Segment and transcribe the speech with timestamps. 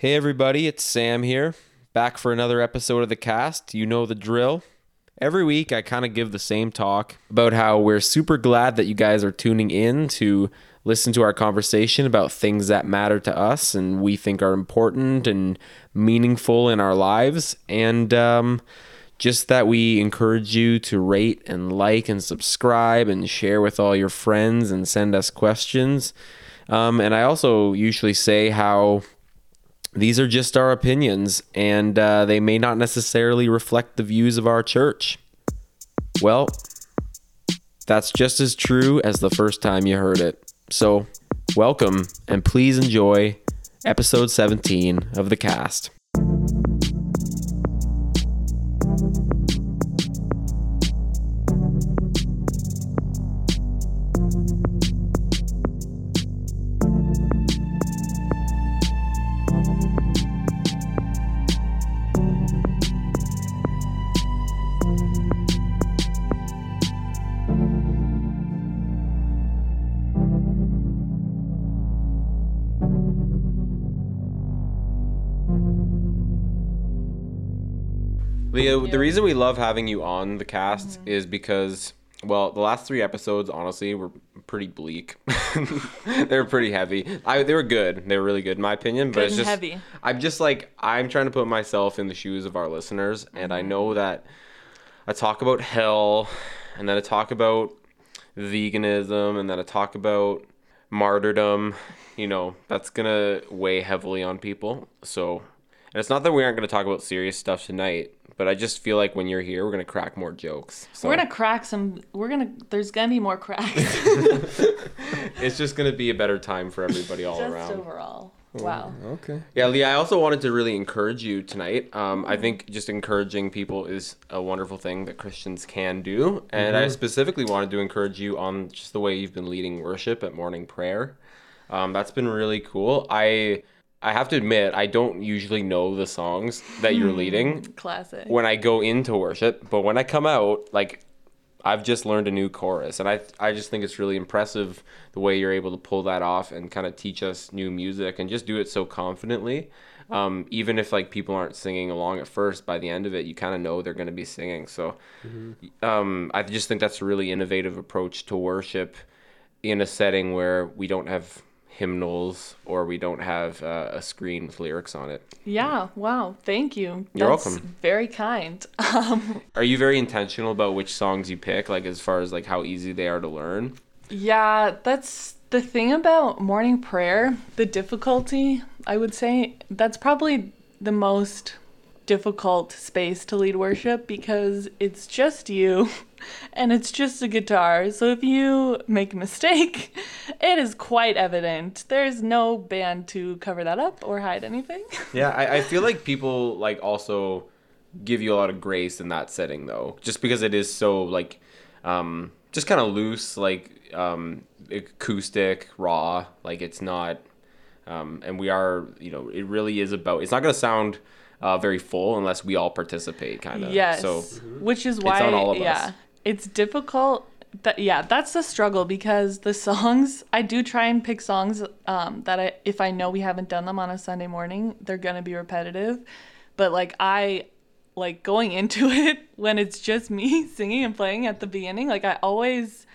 [0.00, 1.54] Hey everybody, it's Sam here,
[1.92, 3.74] back for another episode of the cast.
[3.74, 4.62] You know the drill.
[5.20, 8.86] Every week I kind of give the same talk about how we're super glad that
[8.86, 10.50] you guys are tuning in to
[10.84, 15.26] listen to our conversation about things that matter to us and we think are important
[15.26, 15.58] and
[15.92, 17.54] meaningful in our lives.
[17.68, 18.62] And um,
[19.18, 23.94] just that we encourage you to rate and like and subscribe and share with all
[23.94, 26.14] your friends and send us questions.
[26.70, 29.02] Um, and I also usually say how
[29.92, 34.46] these are just our opinions and uh, they may not necessarily reflect the views of
[34.46, 35.18] our church.
[36.22, 36.48] Well,
[37.86, 40.52] that's just as true as the first time you heard it.
[40.70, 41.06] So,
[41.56, 43.36] welcome and please enjoy
[43.84, 45.90] episode 17 of the cast.
[78.66, 81.08] The, the reason we love having you on the cast Mm-hmm.
[81.08, 81.92] is because,
[82.24, 84.10] well, the last three episodes, honestly, were
[84.46, 85.16] pretty bleak.
[86.06, 87.20] they were pretty heavy.
[87.24, 88.08] I, they were good.
[88.08, 89.10] They were really good, in my opinion.
[89.12, 89.80] But Good it's just, heavy.
[90.02, 93.26] I'm just like, I'm trying to put myself in the shoes of our listeners.
[93.34, 93.68] And I Mm-hmm.
[93.68, 94.24] know that
[95.06, 96.28] I talk about hell,
[96.78, 97.72] and then I talk about
[98.36, 100.44] veganism, and then I talk about
[100.90, 101.74] martyrdom.
[102.16, 104.88] You know, that's going to weigh heavily on people.
[105.02, 105.38] So,
[105.92, 108.54] and it's not that we aren't going to talk about serious stuff tonight, but I
[108.54, 110.88] just feel like when you're here, we're going to crack more jokes.
[110.94, 112.00] So We're gonna crack some.
[112.14, 112.50] We're gonna.
[112.70, 113.70] There's gonna be more cracks.
[115.42, 117.72] it's just going to be a better time for everybody all Just around.
[117.72, 118.32] overall.
[118.54, 118.94] Wow.
[119.04, 119.42] Okay.
[119.54, 121.94] Yeah, Leah, I also wanted to really encourage you tonight.
[121.94, 122.24] Um.
[122.26, 126.42] I think just encouraging people is a wonderful thing that Christians can do.
[126.48, 126.84] And Mm-hmm.
[126.84, 130.32] I specifically wanted to encourage you on just the way you've been leading worship at
[130.34, 131.18] morning prayer.
[131.68, 133.06] Um, that's been really cool.
[133.10, 133.64] I
[134.02, 138.26] I have to admit, I don't usually know the songs that you're leading Classic.
[138.28, 141.04] when I go into worship, but when I come out, like
[141.64, 145.20] I've just learned a new chorus, and I I just think it's really impressive the
[145.20, 148.30] way you're able to pull that off and kind of teach us new music and
[148.30, 149.70] just do it so confidently.
[150.10, 153.26] Um, even if like people aren't singing along at first, by the end of it,
[153.26, 154.66] you kind of know they're going to be singing.
[154.66, 154.96] So,
[155.82, 158.96] um, I just think that's a really innovative approach to worship
[159.62, 161.42] in a setting where we don't have
[161.80, 165.22] hymnals or we don't have uh, a screen with lyrics on it.
[165.46, 165.88] Yeah.
[165.96, 166.36] Wow.
[166.44, 167.06] Thank you.
[167.14, 167.76] You're That's welcome.
[167.82, 168.64] Very kind.
[168.92, 172.44] Um, Are you very intentional about which songs you pick, like as far as like
[172.44, 173.78] how easy they are to learn?
[174.10, 174.76] yeah.
[174.82, 177.36] That's the thing about morning prayer.
[177.56, 178.62] The difficulty.
[178.86, 181.54] I would say that's probably the most
[182.10, 185.88] difficult space to lead worship because it's just you
[186.52, 187.88] and it's just a guitar.
[187.92, 189.96] So if you make a mistake,
[190.40, 191.84] it is quite evident.
[191.86, 194.84] There's no band to cover that up or hide anything.
[195.12, 197.44] Yeah, I, I feel like people like also
[198.04, 201.04] give you a lot of grace in that setting though, just because it is so
[201.04, 201.40] like
[201.84, 207.20] um just kind of loose, like um acoustic, raw, like it's not
[207.86, 210.98] um and we are, you know, it really is about it's not going to sound
[211.40, 213.72] uh, very full unless we all participate kind of.
[213.72, 214.00] Yes.
[214.00, 214.22] So
[214.60, 215.72] which is why on all of yeah.
[215.72, 215.92] us.
[216.24, 217.26] It's difficult
[217.62, 222.22] that yeah, that's the struggle because the songs I do try and pick songs um
[222.24, 225.16] that I if I know we haven't done them on a Sunday morning, they're going
[225.16, 226.00] to be repetitive.
[226.56, 227.46] But like I
[227.96, 232.04] like going into it when it's just me singing and playing at the beginning, like
[232.04, 232.86] I always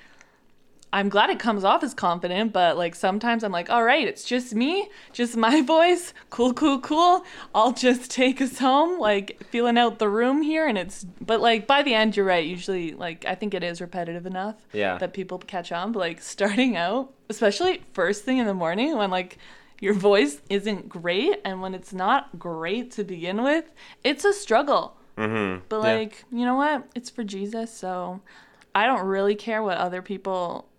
[0.95, 4.23] I'm glad it comes off as confident, but like sometimes I'm like, all right, it's
[4.23, 6.13] just me, just my voice.
[6.29, 7.25] Cool, cool, cool.
[7.53, 10.65] I'll just take us home, like feeling out the room here.
[10.65, 12.45] And it's, but like by the end, you're right.
[12.45, 14.97] Usually, like, I think it is repetitive enough Yeah.
[14.99, 15.91] that people catch on.
[15.91, 19.37] But like starting out, especially first thing in the morning when like
[19.81, 23.65] your voice isn't great and when it's not great to begin with,
[24.05, 24.95] it's a struggle.
[25.17, 25.61] mhm.
[25.67, 25.93] But Yeah.
[25.97, 26.87] like, you know what?
[26.95, 28.21] It's for Jesus, so
[28.73, 30.69] I don't really care what other people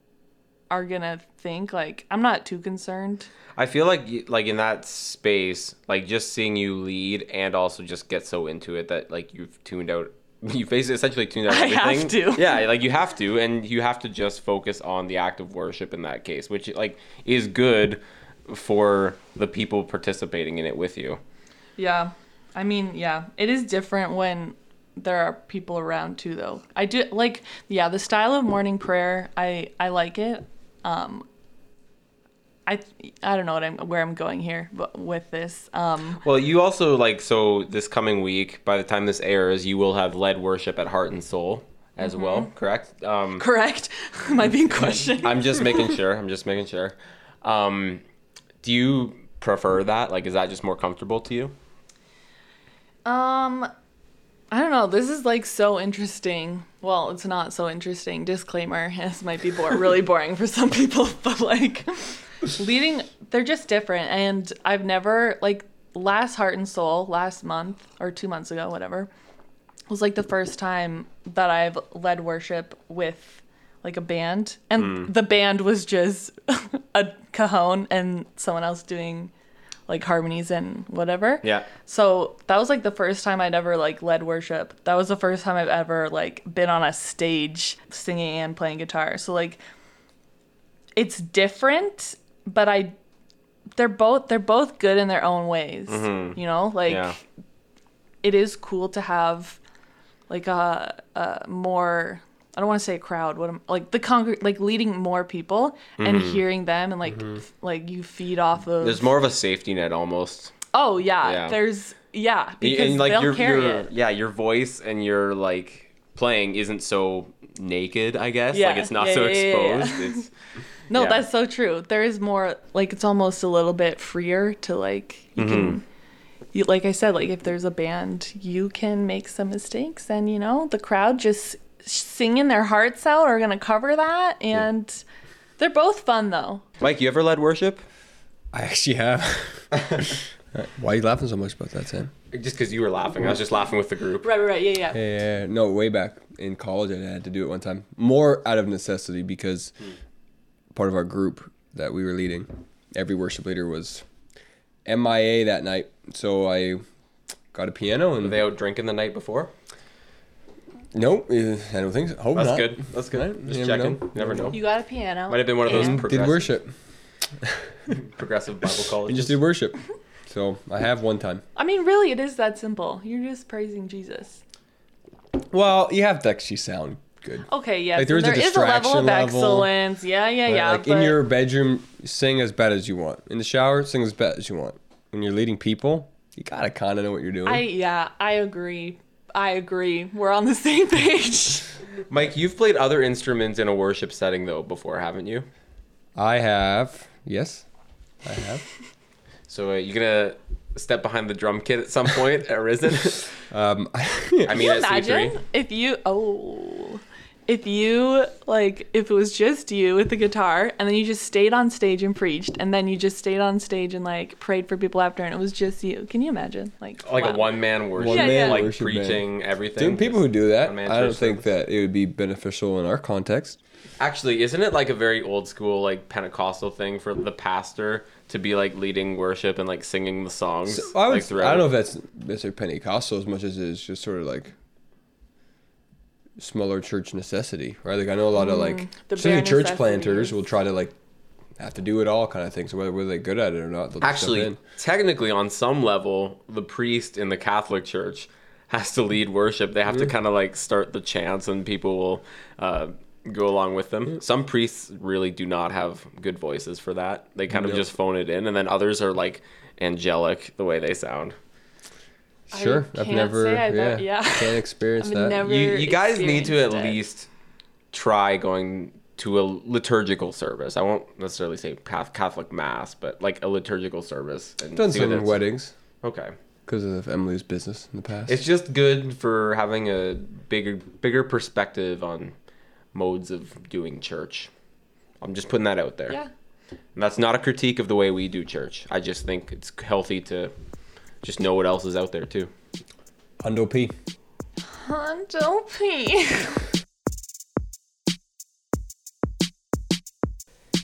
[0.70, 1.72] are gonna think.
[1.72, 3.26] Like, I'm not too concerned.
[3.56, 8.08] I feel like like in that space, like just seeing you lead and also just
[8.08, 11.66] get so into it that like you've tuned out you basically essentially tuned out I
[11.66, 12.34] have to.
[12.38, 15.54] Yeah, like you have to and you have to just focus on the act of
[15.54, 18.02] worship in that case, which like is good
[18.54, 21.18] for the people participating in it with you.
[21.76, 22.10] Yeah.
[22.54, 24.54] I mean, yeah, it is different when
[24.96, 26.62] there are people around too though.
[26.74, 30.44] I do like yeah, the style of morning prayer, I I like it.
[30.92, 31.28] Um
[32.66, 32.80] I
[33.22, 35.70] I don't know what I'm where I'm going here but with this.
[35.72, 38.64] Um, Well, you also like so this coming week.
[38.64, 41.62] By the time this airs, you will have led worship at Heart and Soul
[41.96, 42.22] as Mm-hmm.
[42.24, 42.52] well.
[42.54, 43.02] Correct.
[43.04, 43.88] Um, correct?
[44.30, 45.26] Am I being questioned?
[45.26, 46.16] I'm just making sure.
[46.18, 46.94] I'm just making sure.
[47.42, 48.00] Um,
[48.62, 50.10] do you prefer that?
[50.10, 51.44] Like, is that just more comfortable to you?
[53.04, 53.64] Um,
[54.50, 54.86] I don't know.
[54.88, 56.64] This is like so interesting.
[56.86, 58.24] Well, it's not so interesting.
[58.24, 61.84] Disclaimer: This might be bore- really boring for some people, but like
[62.60, 64.08] leading, they're just different.
[64.08, 69.08] And I've never like last Heart and Soul last month or two months ago, whatever,
[69.88, 73.42] was like the first time that I've led worship with
[73.82, 75.12] like a band, and hmm.
[75.12, 76.38] the band was just
[76.94, 79.32] a cajon and someone else doing
[79.88, 81.40] like harmonies and whatever.
[81.44, 81.64] Yeah.
[81.84, 84.82] So that was like the first time I'd ever like led worship.
[84.84, 88.78] That was the first time I've ever like been on a stage singing and playing
[88.78, 89.16] guitar.
[89.18, 89.58] So like
[90.96, 92.16] it's different,
[92.46, 92.92] but I
[93.76, 95.88] they're both they're both good in their own ways.
[95.88, 96.38] Mm-hmm.
[96.38, 96.72] You know?
[96.74, 97.14] Like Yeah.
[98.22, 99.60] it is cool to have
[100.28, 102.20] like a, a more
[102.56, 105.24] I don't want to say a crowd, what I'm like the congr like leading more
[105.24, 109.24] people and hearing them and like f- like you feed off of There's more of
[109.24, 110.52] a safety net almost.
[110.72, 111.48] Oh yeah, Yeah.
[111.48, 113.92] there's yeah because and like they'll your, carry your it.
[113.92, 117.26] yeah, your voice and your like playing isn't so
[117.60, 118.16] naked.
[118.16, 118.68] I guess Yeah.
[118.68, 119.78] like it's not Yeah, so yeah, yeah, yeah.
[119.80, 120.02] exposed.
[120.18, 120.30] It's
[120.88, 121.08] No, yeah.
[121.08, 121.82] that's so true.
[121.86, 125.54] There is more like it's almost a little bit freer to like you Mm-hmm.
[125.54, 125.84] can
[126.52, 130.30] you like I said like if there's a band, you can make some mistakes and
[130.30, 131.56] you know, the crowd just
[131.86, 135.04] singing their hearts out are going to cover that and
[135.58, 136.62] they're both fun though.
[136.80, 137.00] Mike.
[137.00, 137.80] You ever led worship?
[138.52, 139.22] I actually have.
[140.80, 142.10] Why are you laughing so much about that, Sam?
[142.32, 144.24] Just because you were laughing, I was just laughing with the group.
[144.24, 144.62] Right, right, right.
[144.62, 144.94] Yeah, yeah.
[144.94, 147.84] Yeah, no, way back in college, I had to do it one time.
[147.96, 149.92] More out of necessity because hmm.
[150.74, 154.02] part of our group that we were leading, every worship leader was
[154.86, 155.88] MIA that night.
[156.14, 156.76] So I
[157.52, 159.50] got a piano Were and they out drinking the night before?
[160.96, 162.16] No, uh, I don't think so.
[162.16, 162.56] Hope That's not.
[162.56, 162.84] good.
[162.92, 163.20] That's good.
[163.36, 163.98] Right, Just you never checking.
[164.00, 164.12] know.
[164.14, 164.52] Never know.
[164.52, 165.28] You got a piano.
[165.30, 166.68] Might have been one of those and- Did worship.
[168.16, 169.10] progressive Bible college.
[169.10, 169.76] You just did worship.
[170.26, 171.42] So I have one time.
[171.56, 173.00] I mean, really it is that simple.
[173.04, 174.42] You're just praising Jesus.
[175.52, 177.44] Well, you have to actually sound good.
[177.52, 177.98] Okay, yeah.
[177.98, 179.64] Like, so there's a there is a level distraction of level.
[179.64, 180.04] excellence.
[180.04, 180.54] Yeah, yeah, Right?
[180.54, 180.70] yeah.
[180.72, 183.22] like but in your bedroom, sing as bad as you want.
[183.30, 184.74] In the shower, sing as bad as you want.
[185.10, 187.48] When you're leading people, you gotta kind of know what you're doing.
[187.48, 188.98] I yeah, I agree.
[189.36, 190.06] I agree.
[190.12, 191.62] We're on the same page.
[192.10, 195.44] Mike, you've played other instruments in a worship setting though before, haven't you?
[196.16, 197.06] I have.
[197.24, 197.64] Yes,
[198.26, 198.62] I have.
[199.48, 200.34] So uh, you gonna
[200.76, 202.92] step behind the drum kit at some point at Risen?
[203.52, 205.40] Um, I Can you at imagine C3.
[205.54, 206.98] if you oh
[207.48, 211.22] if you like if it was just you with the guitar and then you just
[211.22, 214.68] stayed on stage and preached and then you just stayed on stage and like prayed
[214.68, 216.06] for people after and it was just you.
[216.10, 216.72] Can you imagine?
[216.80, 217.32] Like Like wow.
[217.32, 218.50] a one man worship, One-man Yeah, yeah.
[218.50, 218.96] like worship band.
[218.96, 219.78] preaching everything.
[219.78, 221.66] Doing people who do that, one-man I don't think service.
[221.66, 223.62] that it would be beneficial in our context.
[224.00, 228.38] Actually, isn't it like a very old school, like Pentecostal thing for the pastor to
[228.38, 230.80] be like leading worship and like singing the songs?
[230.94, 233.82] I, would, like, throughout I don't know if that's necessarily Pentecostal as much as it's
[233.82, 234.52] just sort of like
[236.38, 237.98] smaller church necessity, right?
[237.98, 240.64] Like I know a lot of like, Mm, the especially bare church planters will try
[240.64, 240.92] to like
[241.58, 242.68] have to do it all kind of thing.
[242.68, 244.58] So whether, whether they're good at it or not, they'll just jump Actually, in.
[244.78, 248.28] technically, on some level, the priest in the Catholic Church
[248.68, 249.72] has to lead worship.
[249.72, 252.22] They have to kind of like start the chants, and people will
[252.58, 252.88] uh,
[253.32, 254.20] go along with them.
[254.20, 257.28] Some priests really do not have good voices for that.
[257.36, 257.76] They kind of No.
[257.78, 259.40] just phone it in, and then others are like
[259.80, 261.32] angelic the way they sound.
[262.52, 264.22] I Sure, I've never, say I've yeah, ever- yeah.
[264.22, 265.28] can't experience I've that.
[265.30, 266.82] never- You, you guys need to at it.
[266.84, 267.28] least
[267.92, 270.76] try going to a liturgical service.
[270.76, 274.54] I won't necessarily say Cath- Catholic mass, but like a liturgical service.
[274.62, 275.74] And Done some that's- weddings
[276.04, 276.30] Okay.
[276.64, 278.30] because of Emily's business in the past.
[278.30, 282.32] It's just good for having a bigger bigger perspective on
[282.92, 284.50] modes of doing church.
[285.22, 286.12] I'm just putting that out there.
[286.12, 286.28] Yeah.
[286.70, 288.86] And that's not a critique of the way we do church.
[288.90, 290.50] I just think it's healthy to
[291.26, 292.48] just know what else is out there too.
[293.40, 293.90] Hundo P.
[295.28, 295.68] Don't.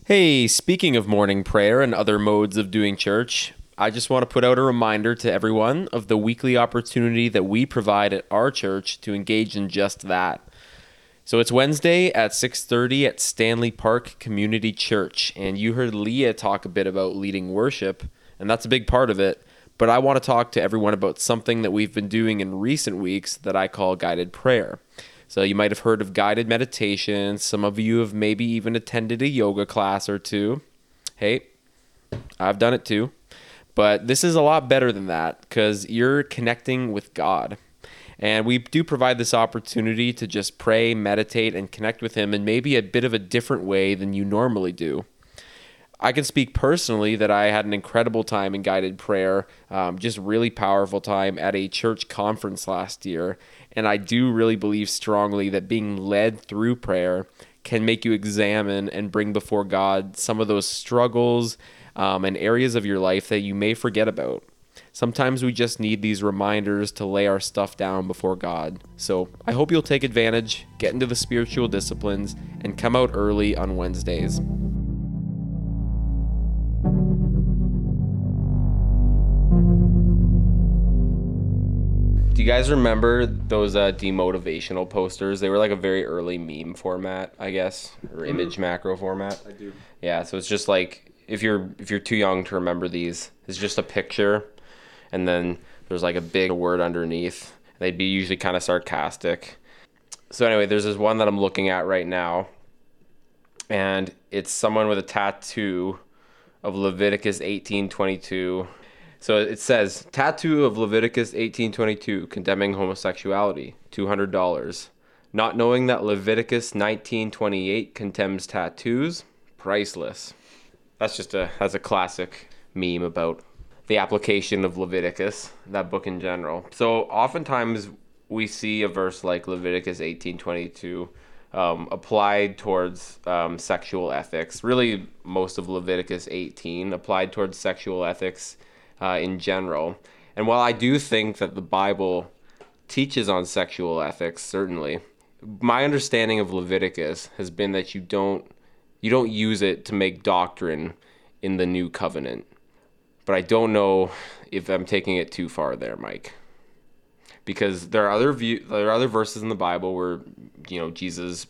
[0.06, 4.26] Hey, speaking of morning prayer and other modes of doing church, I just want to
[4.26, 8.50] put out a reminder to everyone of the weekly opportunity that we provide at our
[8.50, 10.40] church to engage in just that.
[11.25, 16.64] So it's Wednesday at 6:30 at Stanley Park Community Church, and you heard Leah talk
[16.64, 18.02] a bit about leading worship,
[18.40, 19.40] and that's a big part of it.
[19.82, 22.98] But I want to talk to everyone about something that we've been doing in recent
[22.98, 24.78] weeks that I call guided prayer.
[25.26, 27.36] So you might have heard of guided meditation.
[27.38, 30.62] Some of you have maybe even attended a yoga class or two.
[31.16, 31.48] Hey,
[32.38, 33.10] I've done it too.
[33.74, 37.58] But this is a lot better than that because you're connecting with God.
[38.20, 42.44] And we do provide this opportunity to just pray, meditate, and connect with Him in
[42.44, 45.06] maybe a bit of a different way than you normally do.
[46.04, 50.18] I can speak personally that I had an incredible time in guided prayer, um, just
[50.18, 53.38] really powerful time at a church conference last year.
[53.71, 57.28] And I do really believe strongly that being led through prayer
[57.62, 61.56] can make you examine and bring before God some of those struggles
[61.94, 64.42] um, and areas of your life that you may forget about.
[64.90, 68.82] Sometimes we just need these reminders to lay our stuff down before God.
[68.97, 73.56] So I hope you'll take advantage, get into the spiritual disciplines, and come out early
[73.56, 74.40] on Wednesdays.
[82.42, 85.38] Do you guys remember those uh, demotivational posters?
[85.38, 89.40] They were like a very early meme format, I guess, or image macro format.
[89.46, 89.72] I do.
[90.00, 93.58] Yeah, so it's just like if you're if you're too young to remember these, it's
[93.58, 94.44] just a picture,
[95.12, 95.56] and then
[95.88, 97.56] there's like a big word underneath.
[97.78, 99.58] They'd be usually kind of sarcastic.
[100.32, 102.49] So anyway, there's this one that I'm looking at right now,
[103.70, 106.00] and it's someone with a tattoo
[106.64, 108.66] of Leviticus 18:22.
[109.23, 114.88] So it says tattoo of Leviticus 18:22 condemning homosexuality, $200.
[115.33, 119.23] Not knowing that Leviticus 19:28 condemns tattoos,
[119.57, 120.35] priceless.
[120.99, 123.45] That's just a that's a classic meme about
[123.87, 126.67] the application of Leviticus, that book in general.
[126.73, 127.91] So oftentimes
[128.29, 131.09] we see a verse like Leviticus 18:22
[131.52, 134.64] um, applied towards um, sexual ethics.
[134.64, 138.57] Really, most of Leviticus 18 applied towards sexual ethics
[139.02, 139.99] uh, in general.
[140.37, 142.30] And while I do think that the Bible
[142.88, 145.00] teaches on sexual ethics, certainly,
[145.61, 148.47] my understanding of Leviticus has been that you don't
[149.00, 150.94] you don't use it to make doctrine
[151.42, 152.47] in the new covenant.
[153.25, 154.12] But I don't know
[154.52, 156.35] if I'm taking it too far there, Mike.
[157.44, 160.21] Because there are other view there are other verses in the Bible where
[160.68, 161.49] you know Jesus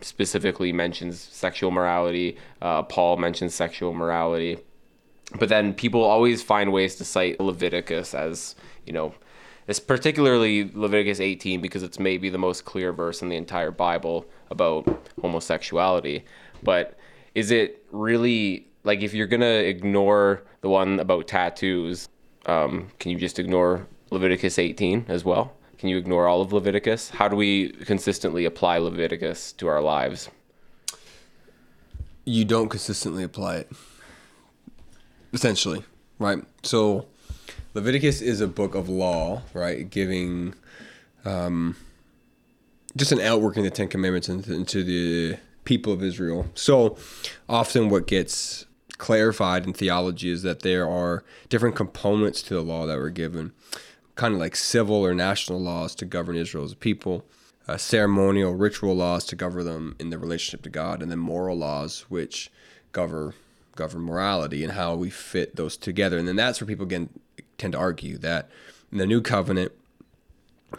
[0.00, 2.36] specifically mentions sexual morality.
[2.60, 4.58] Uh, Paul mentions sexual morality,
[5.38, 8.54] but then people always find ways to cite Leviticus as
[8.86, 9.14] you know,
[9.68, 14.26] it's particularly Leviticus 18 because it's maybe the most clear verse in the entire Bible
[14.50, 14.86] about
[15.20, 16.24] homosexuality.
[16.62, 16.98] But
[17.34, 22.08] is it really like if you're gonna ignore the one about tattoos,
[22.46, 25.52] um, can you just ignore Leviticus 18 as well?
[25.78, 27.10] Can you ignore all of Leviticus?
[27.10, 30.28] How do we consistently apply Leviticus to our lives?
[32.24, 33.72] You don't consistently apply it.
[35.32, 35.82] Essentially,
[36.18, 36.44] right?
[36.62, 37.06] So
[37.74, 39.88] Leviticus is a book of law, right?
[39.88, 40.54] Giving
[41.24, 41.76] um,
[42.96, 46.46] just an outworking of the Ten Commandments into, the people of Israel.
[46.54, 46.96] So
[47.48, 48.66] often what gets
[48.98, 53.52] clarified in theology is that there are different components to the law that were given,
[54.16, 57.24] kind of like civil or national laws to govern Israel as a people,
[57.68, 61.56] uh, ceremonial, ritual laws to govern them in their relationship to God, and then moral
[61.56, 62.50] laws which
[62.90, 63.32] govern
[63.76, 66.18] govern morality and how we fit those together.
[66.18, 67.08] And then that's where people again
[67.58, 68.48] tend to argue that
[68.90, 69.72] in the new covenant,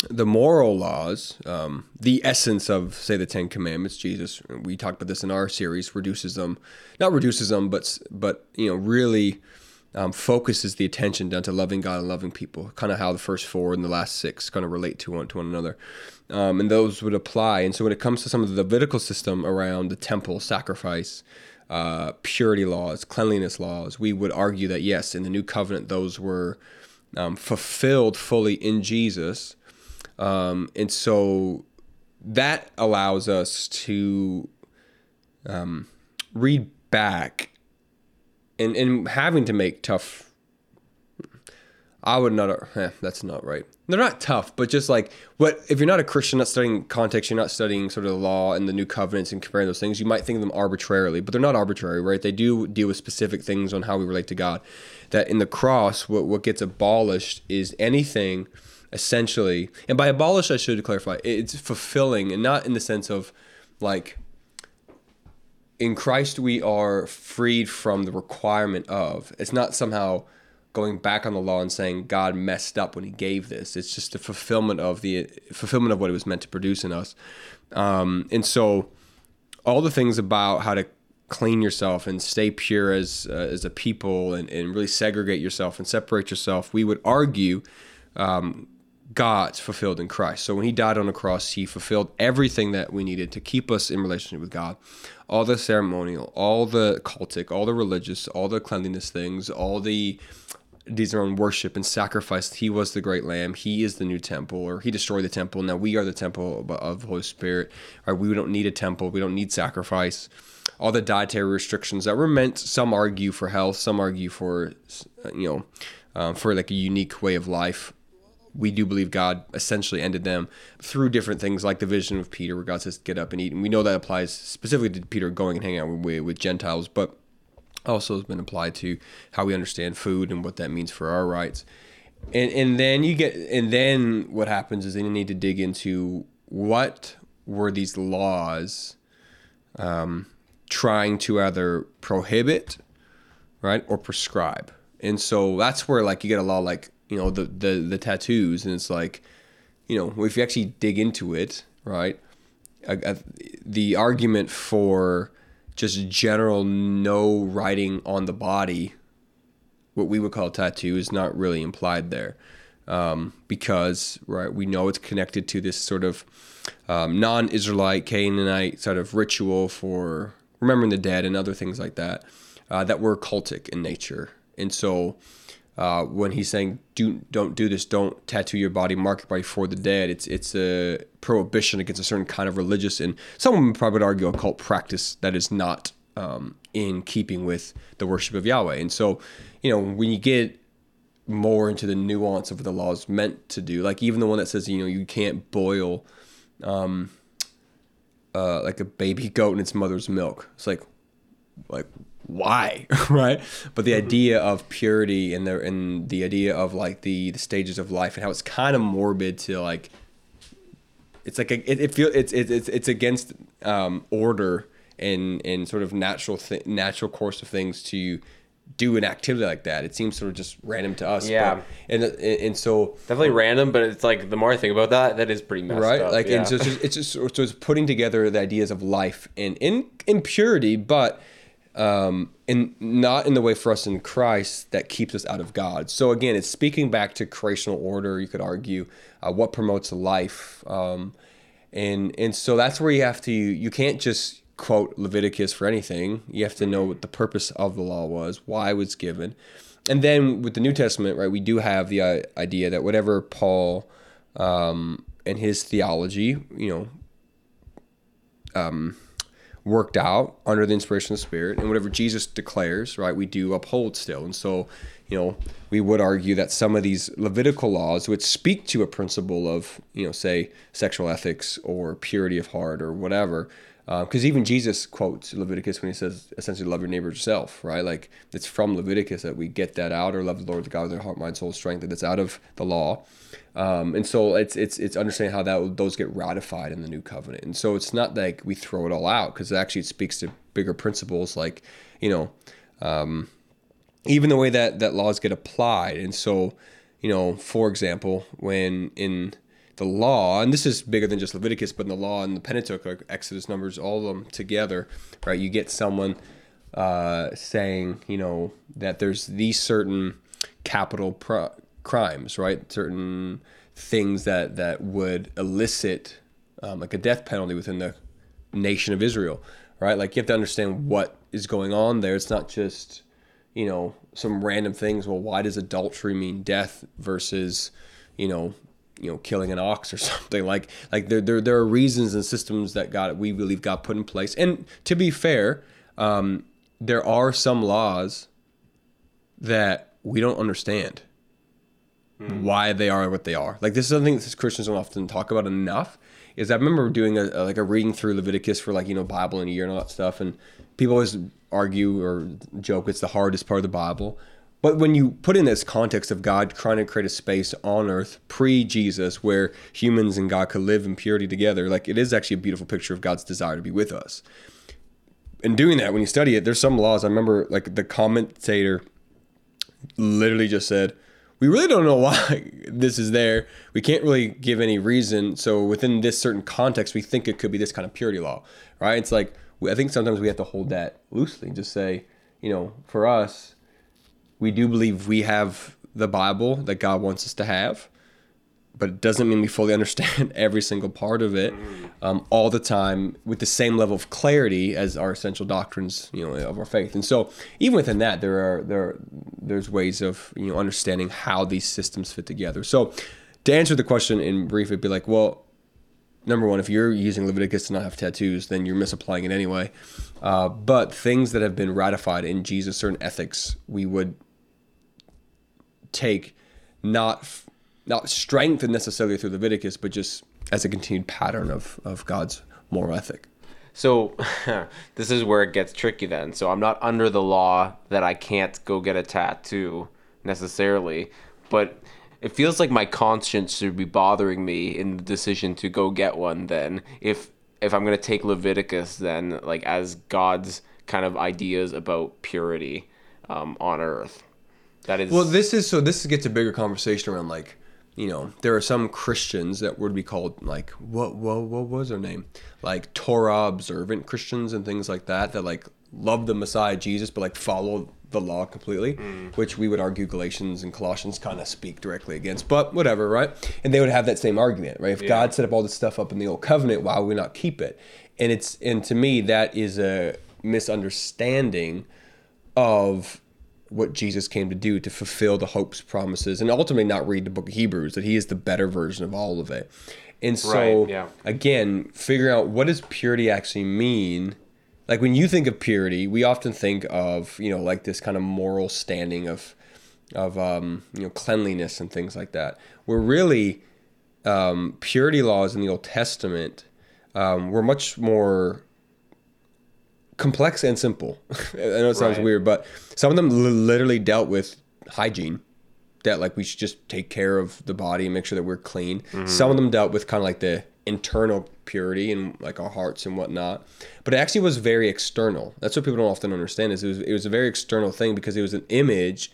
[0.09, 5.07] the moral laws, um, the essence of, say, the Ten Commandments, Jesus, we talked about
[5.07, 6.57] this in our series, reduces them,
[7.00, 9.39] not reduces them, but but you know, really
[9.93, 12.71] um, focuses the attention down to loving God and loving people.
[12.75, 15.27] Kind of how the first four and the last six kind of relate to one
[15.27, 15.77] to one another,
[16.29, 17.62] um, and those would apply.
[17.62, 21.23] And so when it comes to some of the Levitical system around the temple sacrifice.
[21.70, 26.20] Uh, purity laws, cleanliness laws, we would argue that yes, in the new covenant, those
[26.20, 26.60] were
[27.17, 29.55] um, fulfilled fully in Jesus,
[30.20, 31.65] um, and so
[32.24, 34.48] that allows us to
[35.46, 35.88] um,
[36.34, 37.50] read back
[38.60, 40.29] and, and having to make tough.
[42.05, 42.67] I would not.
[42.75, 43.65] Eh, that's not right.
[43.88, 47.29] They're not tough, but just like what if you're not a Christian, not studying context,
[47.29, 50.00] you're not studying sort of the law and the new covenants and comparing those things.
[50.01, 52.22] You might think of them arbitrarily, but they're not arbitrary, right?
[52.22, 54.60] They do deal with specific things on how we relate to God.
[55.12, 58.48] That in the cross, what what gets abolished is anything
[58.91, 63.31] essentially, and by abolish, I should clarify, it's fulfilling, and not in the sense of
[63.79, 64.17] like
[65.79, 69.33] in Christ we are freed from the requirement of.
[69.39, 70.24] It's not somehow
[70.74, 73.77] going back on the law and saying God messed up when He gave this.
[73.77, 76.92] It's just the fulfillment of the fulfillment of what it was meant to produce in
[76.92, 77.15] us.
[77.72, 78.89] Um, and so,
[79.65, 80.86] all the things about how to
[81.30, 85.80] clean yourself and stay pure as uh, as a people and, and really segregate yourself
[85.80, 87.62] and separate yourself, we would argue
[88.15, 88.68] um,
[89.13, 90.44] God's fulfilled in Christ.
[90.44, 93.70] So when he died on the cross, he fulfilled everything that we needed to keep
[93.70, 94.77] us in relationship with God.
[95.30, 100.20] all the ceremonial, all the cultic, all the religious, all the cleanliness things, all the
[100.85, 102.53] these are on worship and sacrifice.
[102.53, 103.53] He was the great lamb.
[103.53, 105.61] He is the new temple, or he destroyed the temple.
[105.63, 107.71] Now we are the temple of the Holy Spirit.
[108.05, 108.13] Right?
[108.13, 109.09] We don't need a temple.
[109.09, 110.27] We don't need sacrifice.
[110.79, 112.57] All the dietary restrictions that were meant.
[112.57, 113.77] Some argue for health.
[113.77, 114.73] Some argue for,
[115.33, 115.65] you know,
[116.15, 117.93] um, for like a unique way of life.
[118.55, 120.47] We do believe God essentially ended them
[120.79, 123.51] through different things, like the vision of Peter, where God says, "Get up and eat."
[123.51, 126.87] And we know that applies specifically to Peter going and hanging out with, with Gentiles,
[126.87, 127.17] but
[127.85, 128.97] also has been applied to
[129.31, 131.65] how we understand food and what that means for our rights.
[132.33, 135.59] And and then you get and then what happens is then you need to dig
[135.59, 138.95] into what were these laws
[139.77, 140.27] um,
[140.69, 142.77] trying to either prohibit,
[143.61, 144.71] right, or prescribe.
[144.99, 147.97] And so that's where like you get a law like you know the the the
[147.97, 149.21] tattoos, and it's like,
[149.87, 152.19] you know, if you actually dig into it, right,
[153.65, 155.31] the argument for
[155.75, 158.94] just general no writing on the body,
[159.94, 162.36] what we would call a tattoo, is not really implied there.
[162.88, 166.25] Um, because right, we know it's connected to this sort of
[166.89, 172.24] um, non-Israelite Canaanite sort of ritual for remembering the dead and other things like that
[172.70, 174.32] uh, that were cultic in nature.
[174.58, 175.15] And so,
[175.77, 179.42] uh, when he's saying do don't do this, don't tattoo your body, mark your body
[179.42, 180.10] for the dead.
[180.10, 184.27] It's it's a prohibition against a certain kind of religious and someone probably would argue
[184.27, 188.75] occult practice that is not um, in keeping with the worship of Yahweh.
[188.75, 189.20] And so,
[189.62, 190.60] you know, when you get
[191.25, 194.27] more into the nuance of what the law is meant to do, like even the
[194.27, 196.06] one that says you know you can't boil,
[196.63, 197.10] um,
[198.36, 200.50] uh, like a baby goat in its mother's milk.
[200.56, 200.82] It's like,
[201.70, 201.88] like
[202.25, 203.42] why right
[203.75, 204.06] but the mm-hmm.
[204.06, 208.15] idea of purity and the and the idea of like the the stages of life
[208.15, 209.89] and how it's kind of morbid to like
[211.25, 214.68] it's like a, it, it feels it's it's it's against um, order
[215.00, 218.20] and and sort of natural th- natural course of things to
[218.77, 219.84] do an activity like that.
[219.84, 221.27] It seems sort of just random to us.
[221.27, 224.89] Yeah, but, and and so definitely random, but it's like the more I think about
[224.89, 226.01] that, that is pretty messed right.
[226.01, 226.12] Up.
[226.12, 226.40] Like yeah.
[226.40, 229.57] and so it's just, it's just so it's putting together the ideas of life and
[229.57, 231.22] in in purity, but
[231.75, 235.53] um, and not in the way for us in Christ that keeps us out of
[235.53, 235.90] God.
[235.90, 238.20] So again, it's speaking back to creational order.
[238.20, 238.86] You could argue
[239.22, 241.14] uh, what promotes life, um,
[241.72, 243.31] and and so that's where you have to.
[243.31, 246.22] You can't just quote Leviticus for anything.
[246.29, 249.33] You have to know what the purpose of the law was, why it was given,
[249.90, 251.31] and then with the New Testament, right?
[251.31, 253.90] We do have the uh, idea that whatever Paul
[254.36, 256.88] um, and his theology, you know.
[258.55, 258.98] Um,
[259.65, 263.53] worked out under the inspiration of the Spirit, and whatever Jesus declares, right, we do
[263.53, 264.25] uphold still.
[264.25, 264.67] And so,
[265.07, 265.37] you know,
[265.69, 269.79] we would argue that some of these Levitical laws, which speak to a principle of,
[269.93, 273.47] you know, say sexual ethics or purity of heart or whatever,
[273.85, 277.83] because uh, even Jesus quotes Leviticus when he says essentially love your neighbor yourself, right?
[277.83, 280.83] Like it's from Leviticus that we get that out, or love the Lord the God
[280.83, 283.03] with their heart, mind, soul, strength, that it's out of the law.
[283.55, 287.01] Um, and so it's it's it's understanding how that those get ratified in the new
[287.01, 287.44] covenant.
[287.44, 290.31] And so it's not like we throw it all out because actually it speaks to
[290.53, 291.61] bigger principles like
[292.00, 292.31] you know
[292.81, 293.29] um,
[294.05, 295.98] even the way that that laws get applied.
[295.98, 296.53] And so
[297.01, 299.33] you know, for example, when in
[299.75, 302.42] the law, and this is bigger than just Leviticus, but in the law and the
[302.42, 304.87] Pentateuch, like Exodus, Numbers, all of them together,
[305.25, 305.39] right?
[305.39, 306.16] You get someone
[306.74, 310.16] uh, saying, you know, that there's these certain
[310.63, 311.51] capital pro-
[311.83, 312.69] crimes, right?
[312.72, 313.41] Certain
[313.75, 316.19] things that that would elicit
[316.61, 317.96] um, like a death penalty within the
[318.53, 319.41] nation of Israel,
[319.79, 319.98] right?
[319.98, 322.15] Like you have to understand what is going on there.
[322.15, 323.01] It's not just
[323.53, 325.07] you know some random things.
[325.07, 327.72] Well, why does adultery mean death versus
[328.17, 328.53] you know
[329.00, 332.24] you know killing an ox or something like like there there, there are reasons and
[332.24, 334.33] systems that God we believe God put in place.
[334.35, 335.63] And to be fair,
[335.98, 336.46] um,
[336.79, 338.27] there are some laws
[339.39, 341.01] that we don't understand
[342.27, 342.42] mm.
[342.42, 343.57] why they are what they are.
[343.62, 345.98] Like this is something that Christians don't often talk about enough.
[346.36, 349.03] Is I remember doing a, a, like a reading through Leviticus for like you know
[349.03, 350.38] Bible in a year and all that stuff, and
[350.77, 351.18] people always
[351.51, 352.27] argue or
[352.59, 354.18] joke it's the hardest part of the Bible.
[354.64, 357.90] But when you put in this context of God trying to create a space on
[357.90, 362.14] earth pre Jesus where humans and God could live in purity together, like it is
[362.14, 364.24] actually a beautiful picture of God's desire to be with us.
[365.44, 367.03] In doing that, when you study it, there's some laws.
[367.03, 368.81] I remember like the commentator
[369.98, 370.94] literally just said,
[371.44, 373.48] we really don't know why this is there.
[373.74, 375.36] We can't really give any reason.
[375.36, 378.44] So within this certain context, we think it could be this kind of purity law,
[378.79, 378.98] right?
[378.98, 379.34] It's like
[379.70, 381.50] I think sometimes we have to hold that loosely.
[381.50, 382.06] Just say,
[382.40, 383.56] you know, for us,
[384.40, 387.90] we do believe we have the Bible that God wants us to have,
[388.83, 391.53] but it doesn't mean we fully understand every single part of it
[392.01, 396.27] um, all the time with the same level of clarity as our essential doctrines, you
[396.27, 396.93] know, of our faith.
[396.93, 397.29] And so,
[397.61, 399.00] even within that, there are there are,
[399.41, 402.61] there's ways of you know understanding how these systems fit together.
[402.61, 402.93] So,
[403.46, 405.46] to answer the question in brief, it'd be like, well,
[406.25, 409.72] number one, if you're using Leviticus to not have tattoos, then you're misapplying it anyway.
[410.22, 414.15] Uh, but things that have been ratified in Jesus, certain ethics, we would
[415.93, 416.35] take
[416.83, 417.25] not
[417.85, 422.96] not strengthened necessarily through Leviticus, but just as a continued pattern of, of God's moral
[422.96, 423.27] ethic.
[423.74, 424.15] So
[424.96, 426.33] this is where it gets tricky then.
[426.33, 429.89] So I'm not under the law that I can't go get a tattoo
[430.24, 431.11] necessarily,
[431.50, 431.81] but
[432.22, 436.15] it feels like my conscience should be bothering me in the decision to go get
[436.15, 441.17] one then if if I'm going to take Leviticus then like as God's kind of
[441.17, 442.89] ideas about purity
[443.29, 444.24] um, on earth.
[444.83, 447.57] That is Well, this is so this gets a bigger conversation around like,
[447.96, 451.90] you know, there are some Christians that would be called like what what what was
[451.90, 452.25] their name?
[452.62, 457.22] Like Torah observant Christians and things like that that like love the Messiah Jesus but
[457.22, 459.36] like follow the law completely, mm.
[459.36, 462.48] which we would argue Galatians and Colossians kind of speak directly against.
[462.48, 463.32] But whatever, right?
[463.64, 464.94] And they would have that same argument, right?
[464.94, 467.16] If God set up all this stuff up in the old covenant, why would we
[467.16, 467.79] not keep it?
[468.18, 471.86] And it's and to me that is a misunderstanding
[472.56, 473.20] of
[473.74, 477.29] what Jesus came to do to fulfill the hopes, promises, and ultimately not read the
[477.29, 479.70] book of Hebrews, that he is the better version of all of it.
[480.22, 481.07] And so, Right, yeah.
[481.25, 484.36] again, figuring out what does purity actually mean.
[484.88, 488.16] Like when you think of purity, we often think of, you know, like this kind
[488.16, 489.55] of moral standing of,
[490.16, 492.57] of um, you know, cleanliness and things like that.
[492.86, 493.64] Where really,
[494.25, 496.66] um, purity laws in the Old Testament
[497.16, 498.64] um, were much more
[500.17, 501.19] complex and simple.
[501.53, 502.23] I know it sounds Right.
[502.23, 504.55] weird, but some of them li- literally dealt with
[504.89, 505.39] hygiene.
[506.03, 508.57] That like we should just take care of the body and make sure that we're
[508.57, 508.99] clean.
[509.13, 509.25] Mm-hmm.
[509.27, 513.05] Some of them dealt with kind of like the internal purity and like our hearts
[513.05, 513.65] and whatnot.
[514.03, 515.55] But it actually was very external.
[515.61, 518.15] That's what people don't often understand is it was it was a very external thing
[518.15, 519.31] because it was an image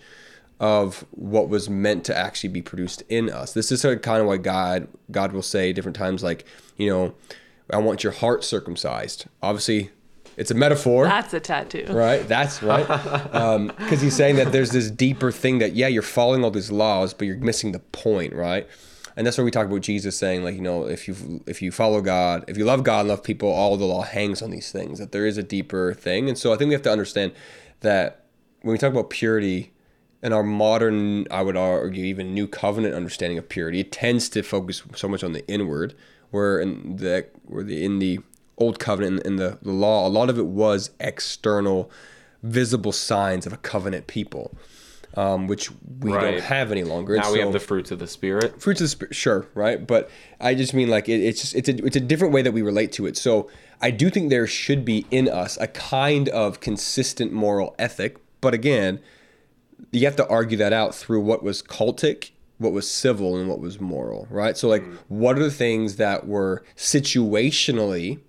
[0.59, 3.53] of what was meant to actually be produced in us.
[3.53, 6.45] This is sort of kind of why God God will say different times like,
[6.77, 7.15] you know,
[7.73, 9.25] I want your heart circumcised.
[9.41, 9.89] Obviously,
[10.39, 11.05] it's a metaphor.
[11.05, 11.85] That's a tattoo.
[11.89, 12.89] Right, that's right.
[13.33, 16.71] Um, because he's saying that there's this deeper thing that, yeah, you're following all these
[16.71, 18.67] laws, but you're missing the point, right?
[19.17, 21.73] And that's where we talk about Jesus saying, like, you know, if you if you
[21.73, 24.71] follow God, if you love God and love people, all the law hangs on these
[24.71, 24.97] things.
[24.97, 27.33] That there is a deeper thing, and so I think we have to understand
[27.81, 28.23] that
[28.61, 29.73] when we talk about purity,
[30.21, 34.41] and our modern, I would argue, even new covenant understanding of purity, it tends to
[34.41, 35.95] focus so much on the inward,
[36.31, 38.19] where in the where the in the
[38.59, 41.89] old covenant in the, the law, a lot of it was external,
[42.43, 44.55] visible signs of a covenant people,
[45.15, 46.31] um, which we Right.
[46.31, 47.15] don't have any longer.
[47.15, 48.61] And now we have the fruits of the spirit.
[48.61, 51.67] fruits of the spirit sure right but i just mean like it, it's just it's
[51.67, 53.49] a, it's a different way that we relate to it so
[53.81, 58.53] i do think there should be in us a kind of consistent moral ethic but
[58.53, 58.99] again
[59.91, 63.59] you have to argue that out through what was cultic what was civil and what
[63.59, 68.19] was moral right so like what are the things that were situationally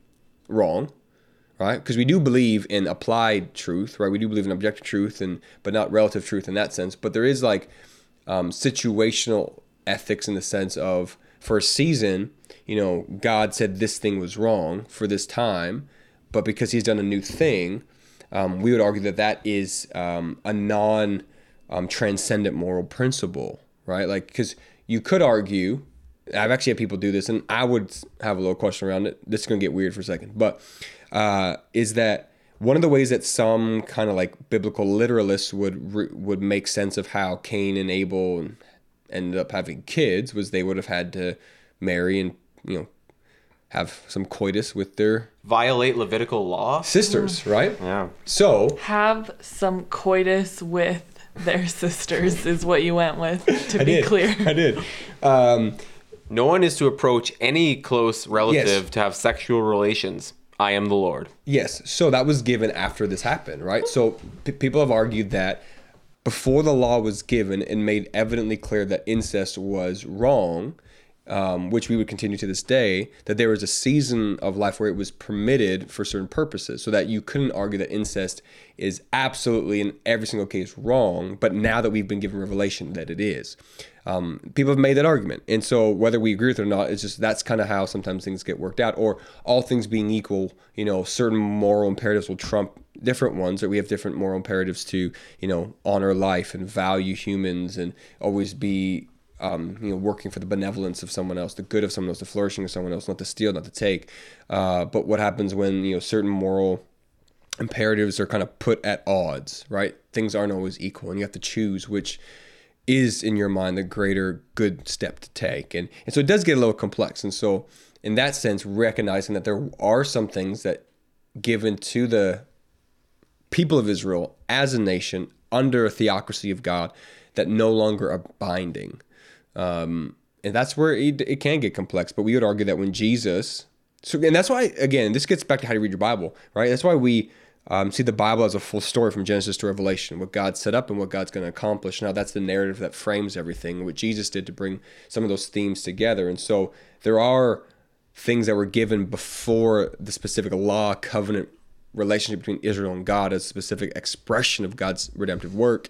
[0.50, 0.92] wrong
[1.58, 1.76] right?
[1.76, 4.10] Because we do believe in applied truth right?
[4.10, 6.96] We do believe in objective truth and but not relative truth in that sense.
[6.96, 7.68] But there is like
[8.26, 12.30] um, situational ethics in the sense of for a season
[12.66, 15.88] you know god said this thing was wrong for this time
[16.30, 17.82] but because he's done a new thing
[18.30, 21.22] um, we would argue that that is um, a non
[21.70, 23.58] um, transcendent moral principle
[23.90, 24.08] right?
[24.08, 25.84] Like because you could argue
[26.35, 29.19] I've actually had people do this, and I would have a little question around it.
[29.29, 30.61] This is going to get weird for a second, but
[31.12, 35.93] uh, is that one of the ways that some kind of like biblical literalists would
[36.12, 38.49] would make sense of how Cain and Abel
[39.09, 41.37] ended up having kids was they would have had to
[41.81, 42.87] marry and you know
[43.71, 46.83] have some coitus with their Violate Levitical law.
[46.83, 47.77] sisters, right?
[47.81, 48.09] Yeah.
[48.25, 51.05] So Have some coitus with
[51.37, 54.05] their sisters is what you went with, to I be did.
[54.07, 54.35] clear.
[54.40, 54.85] I did.
[55.23, 55.77] Um,
[56.31, 60.33] No one is to approach any close relative to have sexual relations.
[60.61, 61.29] I am the Lord.
[61.45, 61.83] Yes.
[61.90, 63.88] So that was given after this happened, right?
[63.88, 64.12] So
[64.45, 65.62] p- people have argued that
[66.23, 70.79] before the law was given and made evidently clear that incest was wrong,
[71.31, 74.81] um, which we would continue to this day, that there was a season of life
[74.81, 78.43] where it was permitted for certain purposes, so that you couldn't argue that incest
[78.77, 83.09] is absolutely in every single case wrong, but now that we've been given revelation that
[83.09, 83.57] it is.
[84.07, 85.43] Um, people have made that argument.
[85.47, 87.85] And so whether we agree with it or not, it's just that's kind of how
[87.85, 88.95] sometimes things get worked out.
[88.97, 93.69] Or all things being equal, you know, certain moral imperatives will trump different ones, or
[93.69, 98.55] we have different moral imperatives to, you know, honor life and value humans and always
[98.55, 99.09] be
[99.40, 102.18] um, you know, working for the benevolence of someone else, the good of someone else,
[102.18, 104.11] the flourishing of someone else, not to steal, not to take.
[104.48, 106.85] Uh, but what happens when you know certain moral
[107.59, 109.96] imperatives are kind of put at odds, right?
[110.12, 112.20] Things aren't always equal, and you have to choose which
[112.87, 116.44] is in your mind the greater good step to take, and and so it does
[116.44, 117.24] get a little complex.
[117.24, 117.66] And so,
[118.03, 120.87] in that sense, recognizing that there are some things that
[121.40, 122.44] given to the
[123.50, 126.92] people of Israel as a nation under a theocracy of God
[127.35, 129.00] that no longer are binding.
[129.56, 132.12] Um, and that's where it, it can get complex.
[132.12, 133.66] But we would argue that when Jesus,
[134.02, 136.68] so and that's why again, this gets back to how you read your Bible, right?
[136.68, 137.30] That's why we
[137.68, 140.74] um, see the Bible as a full story from Genesis to Revelation, what God set
[140.74, 142.00] up and what God's going to accomplish.
[142.00, 143.84] Now that's the narrative that frames everything.
[143.84, 147.62] What Jesus did to bring some of those themes together, and so there are
[148.14, 151.48] things that were given before the specific law covenant
[151.94, 155.88] relationship between Israel and God as a specific expression of God's redemptive work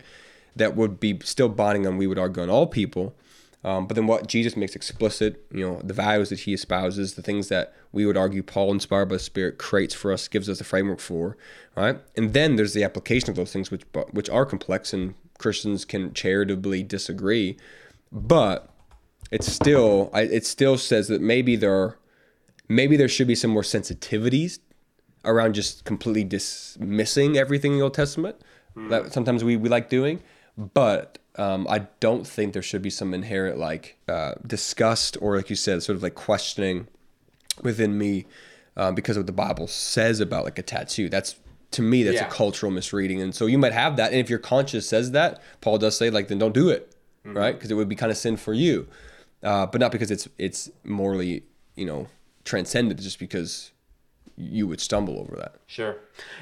[0.56, 3.14] that would be still binding on we would argue on all people
[3.62, 7.22] um, but then what Jesus makes explicit, you know, the values that he espouses, the
[7.22, 10.58] things that we would argue Paul, inspired by the Spirit, creates for us, gives us
[10.58, 11.36] the framework for,
[11.76, 11.98] right?
[12.16, 16.14] And then there's the application of those things, which which are complex, and Christians can
[16.14, 17.56] charitably disagree,
[18.10, 18.70] but
[19.30, 21.98] it's still, it still says that maybe there, are,
[22.68, 24.58] maybe there should be some more sensitivities
[25.24, 28.36] around just completely dismissing everything in the Old Testament
[28.76, 28.88] mm.
[28.88, 30.20] that sometimes we, we like doing,
[30.60, 35.48] but um, I don't think there should be some inherent like uh, disgust or like
[35.48, 36.86] you said, sort of like questioning
[37.62, 38.26] within me
[38.76, 41.08] um, because of what the Bible says about like a tattoo.
[41.08, 41.36] That's
[41.72, 42.26] to me that's yeah.
[42.26, 44.12] a cultural misreading, and so you might have that.
[44.12, 46.94] And if your conscience says that, Paul does say like then don't do it,
[47.24, 47.36] mm-hmm.
[47.36, 47.54] right?
[47.54, 48.86] Because it would be kind of sin for you,
[49.42, 51.44] uh, but not because it's it's morally
[51.74, 52.08] you know
[52.44, 53.70] transcended, just because
[54.40, 55.56] you would stumble over that.
[55.66, 55.96] Sure.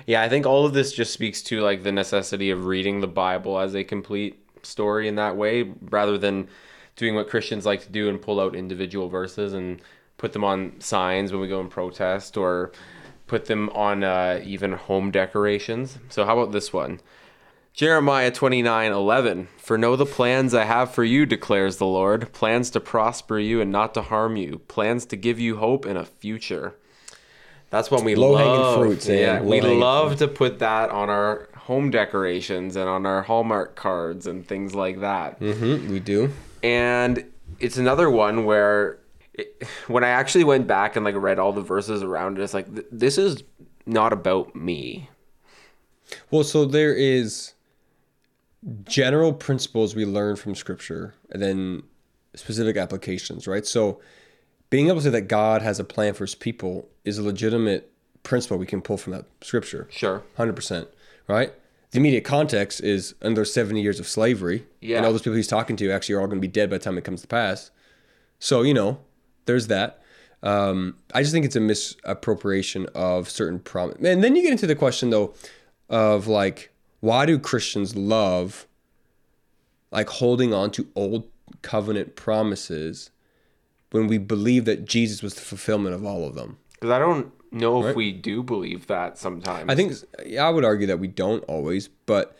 [0.07, 3.09] Yeah, I think all of this just speaks to like the necessity of reading the
[3.09, 6.49] Bible as a complete story in that way rather than
[6.97, 9.81] doing what Christians like to do and pull out individual verses and
[10.17, 12.73] put them on signs when we go and protest or
[13.27, 15.99] put them on uh, even home decorations.
[16.09, 17.01] So how about this one?
[17.73, 19.49] Jeremiah 29 11.
[19.59, 23.61] For know the plans I have for you, declares the Lord plans to prosper you
[23.61, 26.75] and not to harm you, plans to give you hope and a future.
[27.71, 28.79] That's what we Low love.
[28.79, 30.19] Fruits, yeah, we love fruit.
[30.21, 35.01] to put that on our home decorations and on our Hallmark cards and things like
[35.01, 35.39] that.
[35.39, 36.33] Mm-hmm, we do.
[36.63, 37.25] And
[37.61, 38.99] it's another one where
[39.35, 42.55] it, when I actually went back and like read all the verses around it, it's
[42.55, 43.43] like th- this is
[43.85, 45.11] not about me.
[46.31, 47.53] Well, so there is
[48.85, 51.83] general principles we learn from scripture and then
[52.35, 53.67] specific applications, right?
[53.67, 54.01] So
[54.71, 57.93] being able to say that God has a plan for his people is a legitimate
[58.23, 59.89] principle we can pull from that scripture.
[59.91, 60.23] Sure.
[60.37, 60.89] 100%
[61.29, 61.53] right?
[61.91, 64.67] The immediate context is under 70 years of slavery.
[64.81, 64.97] Yeah.
[64.97, 66.79] And all those people he's talking to actually are all going to be dead by
[66.79, 67.71] the time it comes to pass.
[68.39, 68.99] So, you know,
[69.47, 70.03] there's that.
[70.43, 73.97] Um, I just think it's a misappropriation of certain promise.
[74.03, 75.35] And then you get into the question, though,
[75.89, 78.67] of like, why do Christians love
[79.91, 81.29] like holding on to old
[81.63, 83.11] covenant promises
[83.91, 86.59] when we believe that Jesus was the fulfillment of all of them?
[86.75, 87.91] Because I don't know right?
[87.91, 89.71] if we do believe that sometimes.
[89.71, 89.93] I think
[90.27, 92.37] yeah, I would argue that we don't always, but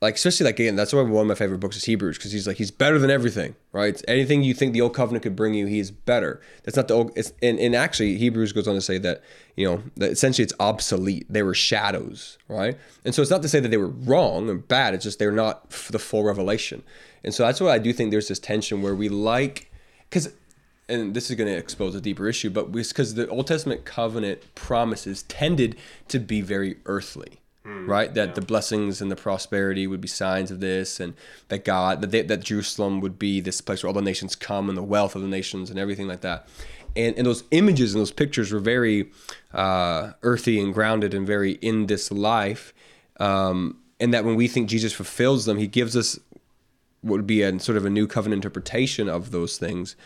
[0.00, 2.46] like especially like again, that's why one of my favorite books is Hebrews because he's
[2.46, 4.00] like he's better than everything, right?
[4.06, 6.40] Anything you think the old covenant could bring you, he's better.
[6.62, 7.12] That's not the old.
[7.16, 9.22] It's and, and actually Hebrews goes on to say that
[9.56, 11.26] you know that essentially it's obsolete.
[11.28, 12.78] They were shadows, right?
[13.04, 14.94] And so it's not to say that they were wrong or bad.
[14.94, 16.84] It's just they're not the full revelation.
[17.24, 19.68] And so that's why I do think there's this tension where we like
[20.08, 20.32] because
[20.88, 24.54] and this is going to expose a deeper issue, but because the Old Testament covenant
[24.54, 25.76] promises tended
[26.08, 28.12] to be very earthly, mm, right?
[28.14, 28.34] That yeah.
[28.34, 31.14] the blessings and the prosperity would be signs of this, and
[31.48, 34.68] that God, that, they, that Jerusalem would be this place where all the nations come,
[34.68, 36.48] and the wealth of the nations, and everything like that.
[36.96, 39.10] And, and those images and those pictures were very
[39.52, 42.72] uh, earthy and grounded and very in this life.
[43.20, 46.18] Um, and that when we think Jesus fulfills them, he gives us
[47.02, 49.96] what would be a sort of a new covenant interpretation of those things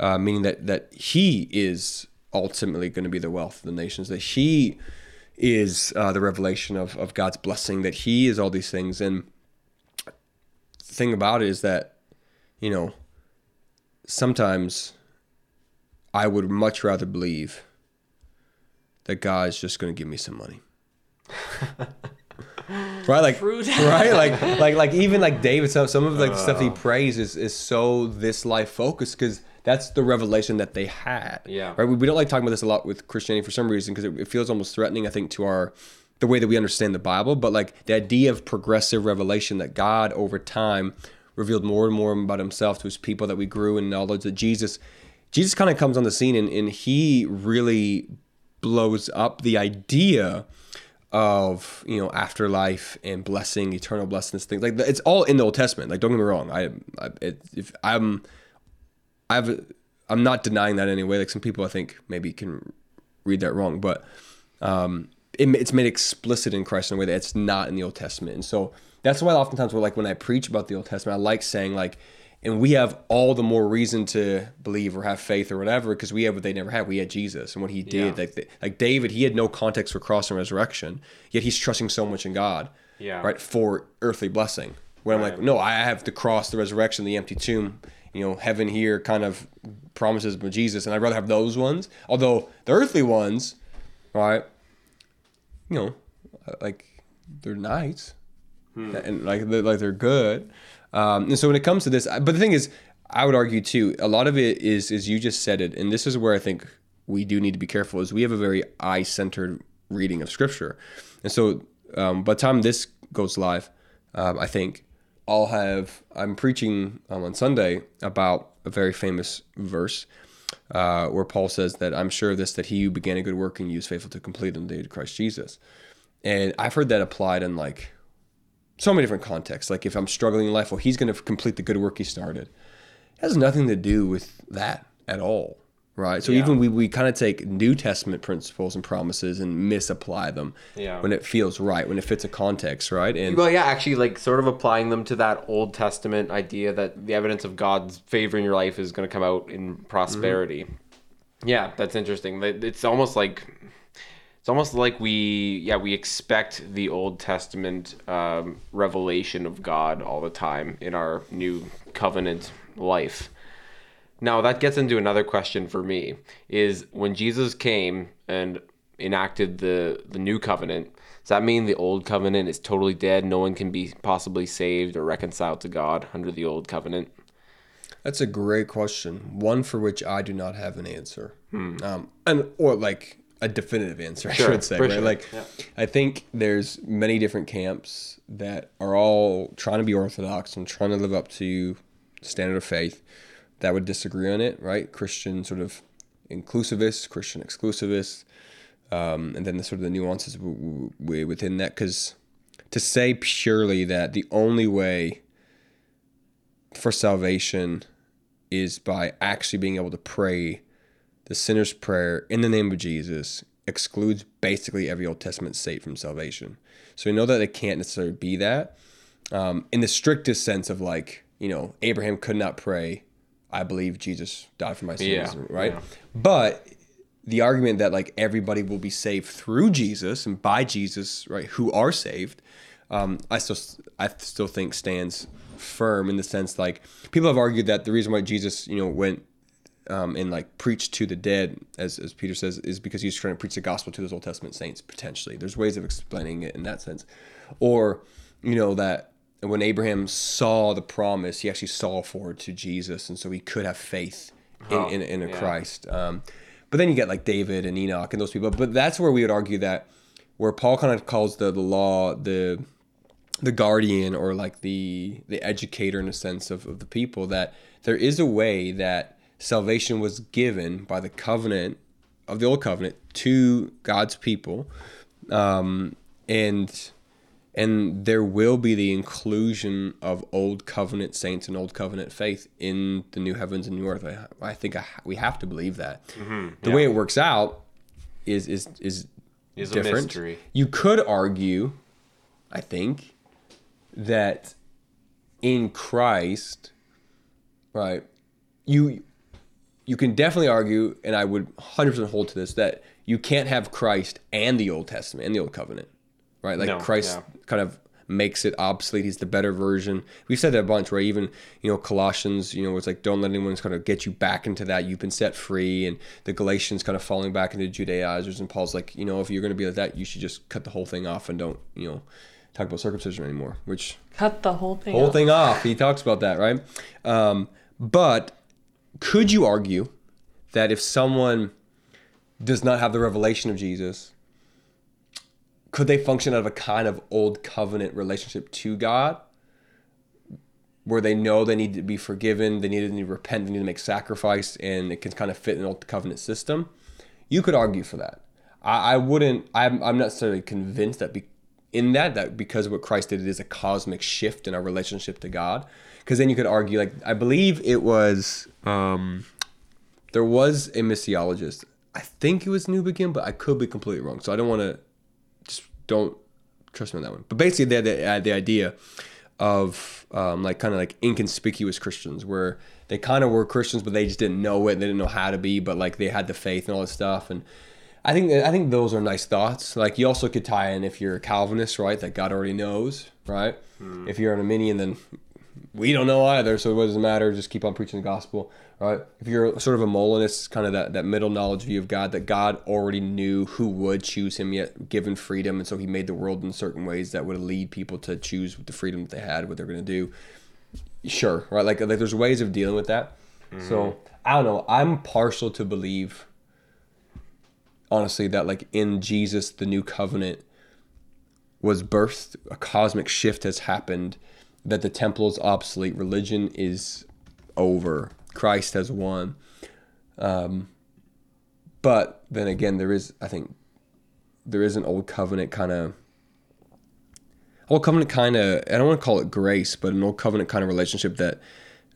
[0.00, 4.08] uh, meaning that that he is ultimately going to be the wealth of the nations,
[4.08, 4.78] that he
[5.36, 9.00] is uh, the revelation of, of God's blessing, that he is all these things.
[9.00, 9.24] And
[10.04, 10.12] the
[10.84, 11.96] thing about it is that,
[12.60, 12.92] you know,
[14.06, 14.92] sometimes
[16.12, 17.62] I would much rather believe
[19.04, 20.60] that God is just going to give me some money.
[23.06, 26.60] right like right like like like even like david some, some of like the stuff
[26.60, 26.72] he uh.
[26.72, 31.40] prays is, is so this life focused because that's the revelation that they had.
[31.46, 31.74] Yeah.
[31.76, 31.84] Right.
[31.84, 34.04] We, we don't like talking about this a lot with Christianity for some reason because
[34.04, 35.06] it, it feels almost threatening.
[35.06, 35.72] I think to our
[36.20, 39.74] the way that we understand the Bible, but like the idea of progressive revelation that
[39.74, 40.94] God over time
[41.34, 44.32] revealed more and more about himself to his people that we grew in knowledge that
[44.32, 44.78] Jesus
[45.32, 48.08] Jesus kind of comes on the scene and, and he really
[48.60, 50.44] blows up the idea
[51.12, 54.88] of you know afterlife and blessing eternal blessings things like that.
[54.88, 56.66] it's all in the old testament like don't get me wrong i,
[56.98, 58.22] I it, if i'm
[59.30, 59.64] i've
[60.08, 62.72] i'm not denying that anyway like some people i think maybe can
[63.24, 64.04] read that wrong but
[64.60, 67.82] um it, it's made explicit in christ in a way that it's not in the
[67.82, 70.86] old testament and so that's why oftentimes we're like when i preach about the old
[70.86, 71.96] testament i like saying like
[72.42, 76.12] and we have all the more reason to believe or have faith or whatever because
[76.12, 76.88] we have what they never had.
[76.88, 78.16] We had Jesus and what He did.
[78.16, 78.24] Yeah.
[78.24, 82.06] Like like David, he had no context for cross and resurrection, yet he's trusting so
[82.06, 82.70] much in God.
[82.98, 83.20] Yeah.
[83.20, 84.74] Right for earthly blessing.
[85.02, 87.80] When I'm like, no, I have the cross, the resurrection, the empty tomb.
[88.12, 89.46] You know, heaven here kind of
[89.94, 91.88] promises of Jesus, and I'd rather have those ones.
[92.08, 93.54] Although the earthly ones,
[94.12, 94.44] right?
[95.68, 95.94] You know,
[96.60, 96.84] like
[97.42, 98.14] they're nice
[98.94, 100.50] and like they're, like they're good.
[100.92, 102.68] Um, and so when it comes to this, but the thing is,
[103.10, 105.92] I would argue too, a lot of it is is you just said it, and
[105.92, 106.66] this is where I think
[107.06, 108.00] we do need to be careful.
[108.00, 110.78] Is we have a very eye centered reading of Scripture,
[111.22, 111.62] and so
[111.96, 113.70] um, by the time this goes live,
[114.14, 114.84] um, I think
[115.30, 120.06] I'll have I'm preaching um, on Sunday about a very famous verse.
[120.72, 123.34] Uh, where Paul says that I'm sure of this that he who began a good
[123.34, 125.60] work in you is faithful to complete in the day of Christ Jesus,
[126.24, 127.92] and I've heard that applied in like
[128.78, 129.70] so many different contexts.
[129.70, 132.04] Like if I'm struggling in life, well, he's going to complete the good work he
[132.04, 132.48] started.
[132.48, 135.58] It has nothing to do with that at all,
[135.96, 136.22] right?
[136.22, 136.38] So Yeah.
[136.40, 141.00] even we, we kind of take New Testament principles and promises and misapply them Yeah.
[141.00, 143.16] when it feels right, when it fits a context, right?
[143.16, 147.06] And Well, yeah, actually, like sort of applying them to that Old Testament idea that
[147.06, 150.66] the evidence of God's favor in your life is going to come out in prosperity.
[151.44, 152.42] Yeah, that's interesting.
[152.42, 153.42] It's almost like
[154.40, 160.20] it's almost like we yeah we expect the Old Testament um, revelation of God all
[160.20, 163.30] the time in our new covenant life.
[164.20, 166.14] Now that gets into another question for me
[166.48, 168.60] is when Jesus came and
[168.98, 173.24] enacted the the new covenant, does that mean the old covenant is totally dead?
[173.24, 177.08] No one can be possibly saved or reconciled to God under the old covenant?
[178.02, 179.38] That's a great question.
[179.38, 184.00] One for which I do not have an answer, um, and or like a definitive
[184.00, 184.36] answer, I Hmm.
[184.36, 184.78] Sure, should say.
[184.78, 184.90] Right?
[184.92, 185.00] sure.
[185.00, 185.44] Like, Yeah.
[185.78, 190.90] I think there's many different camps that are all trying to be orthodox and trying
[190.90, 191.76] to live up to
[192.20, 193.02] standard of faith
[193.60, 194.60] that would disagree on it.
[194.62, 194.90] Right?
[194.90, 195.82] Christian sort of
[196.30, 198.24] inclusivists, Christian exclusivists,
[198.92, 201.74] um, and then the sort of the nuances w- w- within that.
[201.74, 202.14] Because
[202.70, 205.22] to say purely that the only way
[206.74, 207.82] for salvation
[208.50, 210.60] is by actually being able to pray
[211.26, 215.96] the sinner's prayer in the name of Jesus excludes basically every Old Testament saint from
[215.96, 216.56] salvation.
[216.96, 218.76] So we know that it can't necessarily be that.
[219.30, 223.04] Um, in the strictest sense of like, you know, Abraham could not pray,
[223.52, 225.72] I believe Jesus died for my sins, Yeah, right?
[225.72, 225.80] yeah.
[226.14, 226.66] But
[227.24, 231.70] the argument that like everybody will be saved through Jesus and by Jesus, right, who
[231.72, 232.42] are saved,
[232.90, 233.56] um, I still
[233.98, 238.12] I still think stands firm in the sense like people have argued that the reason
[238.12, 239.22] why Jesus, you know, went
[239.88, 243.34] um, and like preached to the dead, as, as Peter says, is because he's trying
[243.34, 244.80] to preach the gospel to those Old Testament saints.
[244.80, 247.04] Potentially, there's ways of explaining it in that sense,
[247.58, 248.02] or
[248.42, 253.18] you know that when Abraham saw the promise, he actually saw forward to Jesus, and
[253.18, 254.32] so he could have faith
[254.70, 255.38] in Oh, in, in a yeah.
[255.38, 255.88] Christ.
[255.88, 256.22] Um,
[256.68, 258.50] but then you get like David and Enoch and those people.
[258.50, 259.86] But that's where we would argue that
[260.36, 262.62] where Paul kind of calls the the law the
[263.42, 267.54] the guardian or like the the educator in a sense of, of the people that
[267.84, 271.78] there is a way that salvation was given by the covenant
[272.28, 274.66] of the old covenant to God's people
[275.30, 275.96] um,
[276.28, 276.90] and
[277.54, 283.04] and there will be the inclusion of old covenant saints and old covenant faith in
[283.12, 284.04] the new heavens and new earth.
[284.04, 286.06] I, I think I, we have to believe that.
[286.08, 286.48] Mm-hmm.
[286.62, 287.62] The way it works out
[288.26, 289.06] is is is
[289.56, 290.06] Is a different.
[290.06, 290.38] mystery.
[290.52, 291.72] you could argue
[292.52, 293.14] I think
[293.96, 294.54] that
[295.42, 296.72] in Christ,
[297.72, 298.04] right,
[298.66, 299.02] you
[299.86, 303.72] you can definitely argue, and I would 100% hold to this, that you can't have
[303.72, 305.88] Christ and the Old Testament and the Old Covenant,
[306.42, 306.58] right?
[306.58, 307.40] Like No, Christ yeah.
[307.46, 307.78] kind of
[308.08, 309.04] makes it obsolete.
[309.04, 310.02] He's the better version.
[310.26, 311.04] We've said that a bunch, right?
[311.04, 311.30] Even,
[311.62, 314.48] you know, Colossians, you know, it's like, don't let anyone kind of get you back
[314.48, 314.84] into that.
[314.84, 315.86] You've been set free.
[315.86, 318.40] And the Galatians kind of falling back into Judaizers.
[318.40, 320.48] And Paul's like, you know, if you're going to be like that, you should just
[320.48, 322.02] cut the whole thing off and don't, you know,
[322.52, 324.92] talk about circumcision anymore, which Cut the whole thing.
[324.92, 325.12] whole off.
[325.12, 325.62] thing off.
[325.62, 326.60] He talks about that, right?
[327.04, 328.32] Um, but
[328.98, 329.88] could you argue
[330.50, 331.52] that if someone
[332.42, 334.12] does not have the revelation of Jesus,
[335.70, 339.20] could they function out of a kind of old covenant relationship to God?
[340.84, 343.64] where they know they need to be forgiven, they need to, repent, they need to
[343.64, 346.68] make sacrifice, and it can kind of fit in an old covenant system.
[347.28, 348.22] You could argue for that.
[348.62, 349.48] I, I wouldn't.
[349.54, 351.24] I'm, I'm not necessarily convinced that be,
[351.72, 354.62] in that that because of what Christ did, it is a cosmic shift in our
[354.62, 355.66] relationship to God.
[356.00, 359.26] Because then you could argue, like I believe it was, um,
[360.12, 361.64] there was a missiologist.
[361.94, 364.20] I think it was Newbigin, but I could be completely wrong.
[364.20, 364.80] So I don't want to
[365.90, 366.16] don't
[366.72, 367.24] trust me on that one.
[367.28, 368.74] But basically, they had the, uh, the idea
[369.40, 373.92] of um, like kind of like inconspicuous Christians, where they kind of were Christians, but
[373.92, 374.76] they just didn't know it.
[374.76, 376.92] They didn't know how to be, but like they had the faith and all this
[376.92, 377.28] stuff.
[377.28, 377.42] And
[378.04, 379.74] I think I think those are nice thoughts.
[379.76, 381.98] Like you also could tie in if you're a Calvinist, right?
[381.98, 383.56] That God already knows, right?
[384.08, 384.96] If you're an Arminian, then
[385.72, 387.32] we don't know either, so what does it matter?
[387.32, 388.50] Just keep on preaching the gospel,
[388.80, 389.00] right?
[389.20, 392.10] If you're sort of a Molinist, kind of that, that middle knowledge view of God,
[392.12, 396.08] that God already knew who would choose him, yet given freedom, and so he made
[396.08, 399.22] the world in certain ways that would lead people to choose the freedom that they
[399.22, 400.12] had, what they're going to do.
[401.04, 401.64] Sure, right?
[401.64, 403.16] Like, like there's ways of dealing with that.
[403.52, 403.68] Mm-hmm.
[403.68, 404.64] So I don't know.
[404.68, 406.26] I'm partial to believe,
[407.90, 410.40] honestly, that like in Jesus, the new covenant
[411.62, 414.16] was birthed, a cosmic shift has happened,
[414.64, 417.06] that the temple is obsolete, religion is
[417.56, 419.36] over, Christ has won.
[420.18, 420.68] Um,
[421.82, 423.54] but then again, there is, I think,
[424.44, 425.94] there is an old covenant kind of,
[427.68, 430.48] old covenant kind of, I don't want to call it grace, but an old covenant
[430.48, 431.40] kind of relationship that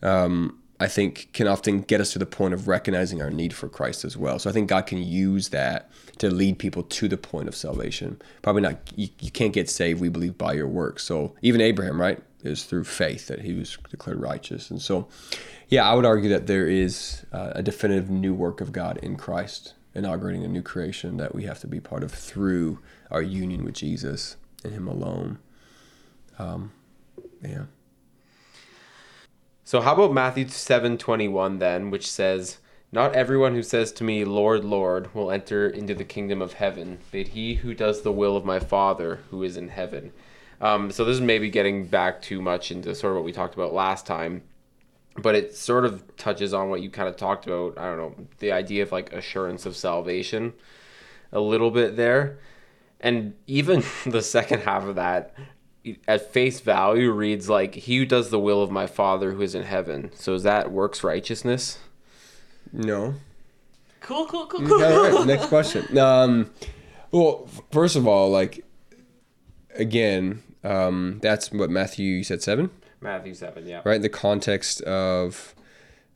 [0.02, 3.68] um, I think can often get us to the point of recognizing our need for
[3.68, 4.38] Christ as well.
[4.38, 8.20] So I think God can use that to lead people to the point of salvation.
[8.42, 11.04] Probably not, you, you can't get saved, we believe, by your works.
[11.04, 14.70] So even Abraham, right, is through faith that he was declared righteous.
[14.70, 15.08] And so,
[15.68, 19.16] yeah, I would argue that there is uh, a definitive new work of God in
[19.16, 23.64] Christ, inaugurating a new creation that we have to be part of through our union
[23.64, 25.38] with Jesus and Him alone.
[26.38, 26.72] Um,
[27.42, 27.64] yeah.
[29.66, 32.58] So how about Matthew 7:21 then, which says,
[32.92, 36.98] "Not everyone who says to me, Lord, Lord, will enter into the kingdom of heaven,
[37.10, 40.12] but he who does the will of my Father who is in heaven."
[40.60, 43.54] Um, so this is maybe getting back too much into sort of what we talked
[43.54, 44.42] about last time,
[45.16, 47.78] but it sort of touches on what you kind of talked about.
[47.78, 50.52] I don't know the idea of like assurance of salvation,
[51.32, 52.38] a little bit there,
[53.00, 55.34] and even the second half of that
[56.08, 59.54] at face value reads like he who does the will of my father who is
[59.54, 61.78] in heaven so is that works righteousness
[62.72, 63.14] No.
[64.00, 64.84] Cool, cool, cool, cool.
[64.84, 65.96] All right, next question.
[65.96, 66.50] Um,
[67.10, 68.62] well, first of all, like,
[69.74, 72.70] again, um, that's what Matthew you said seven,
[73.00, 73.96] matthew 7 yeah right?
[73.96, 75.54] In the context of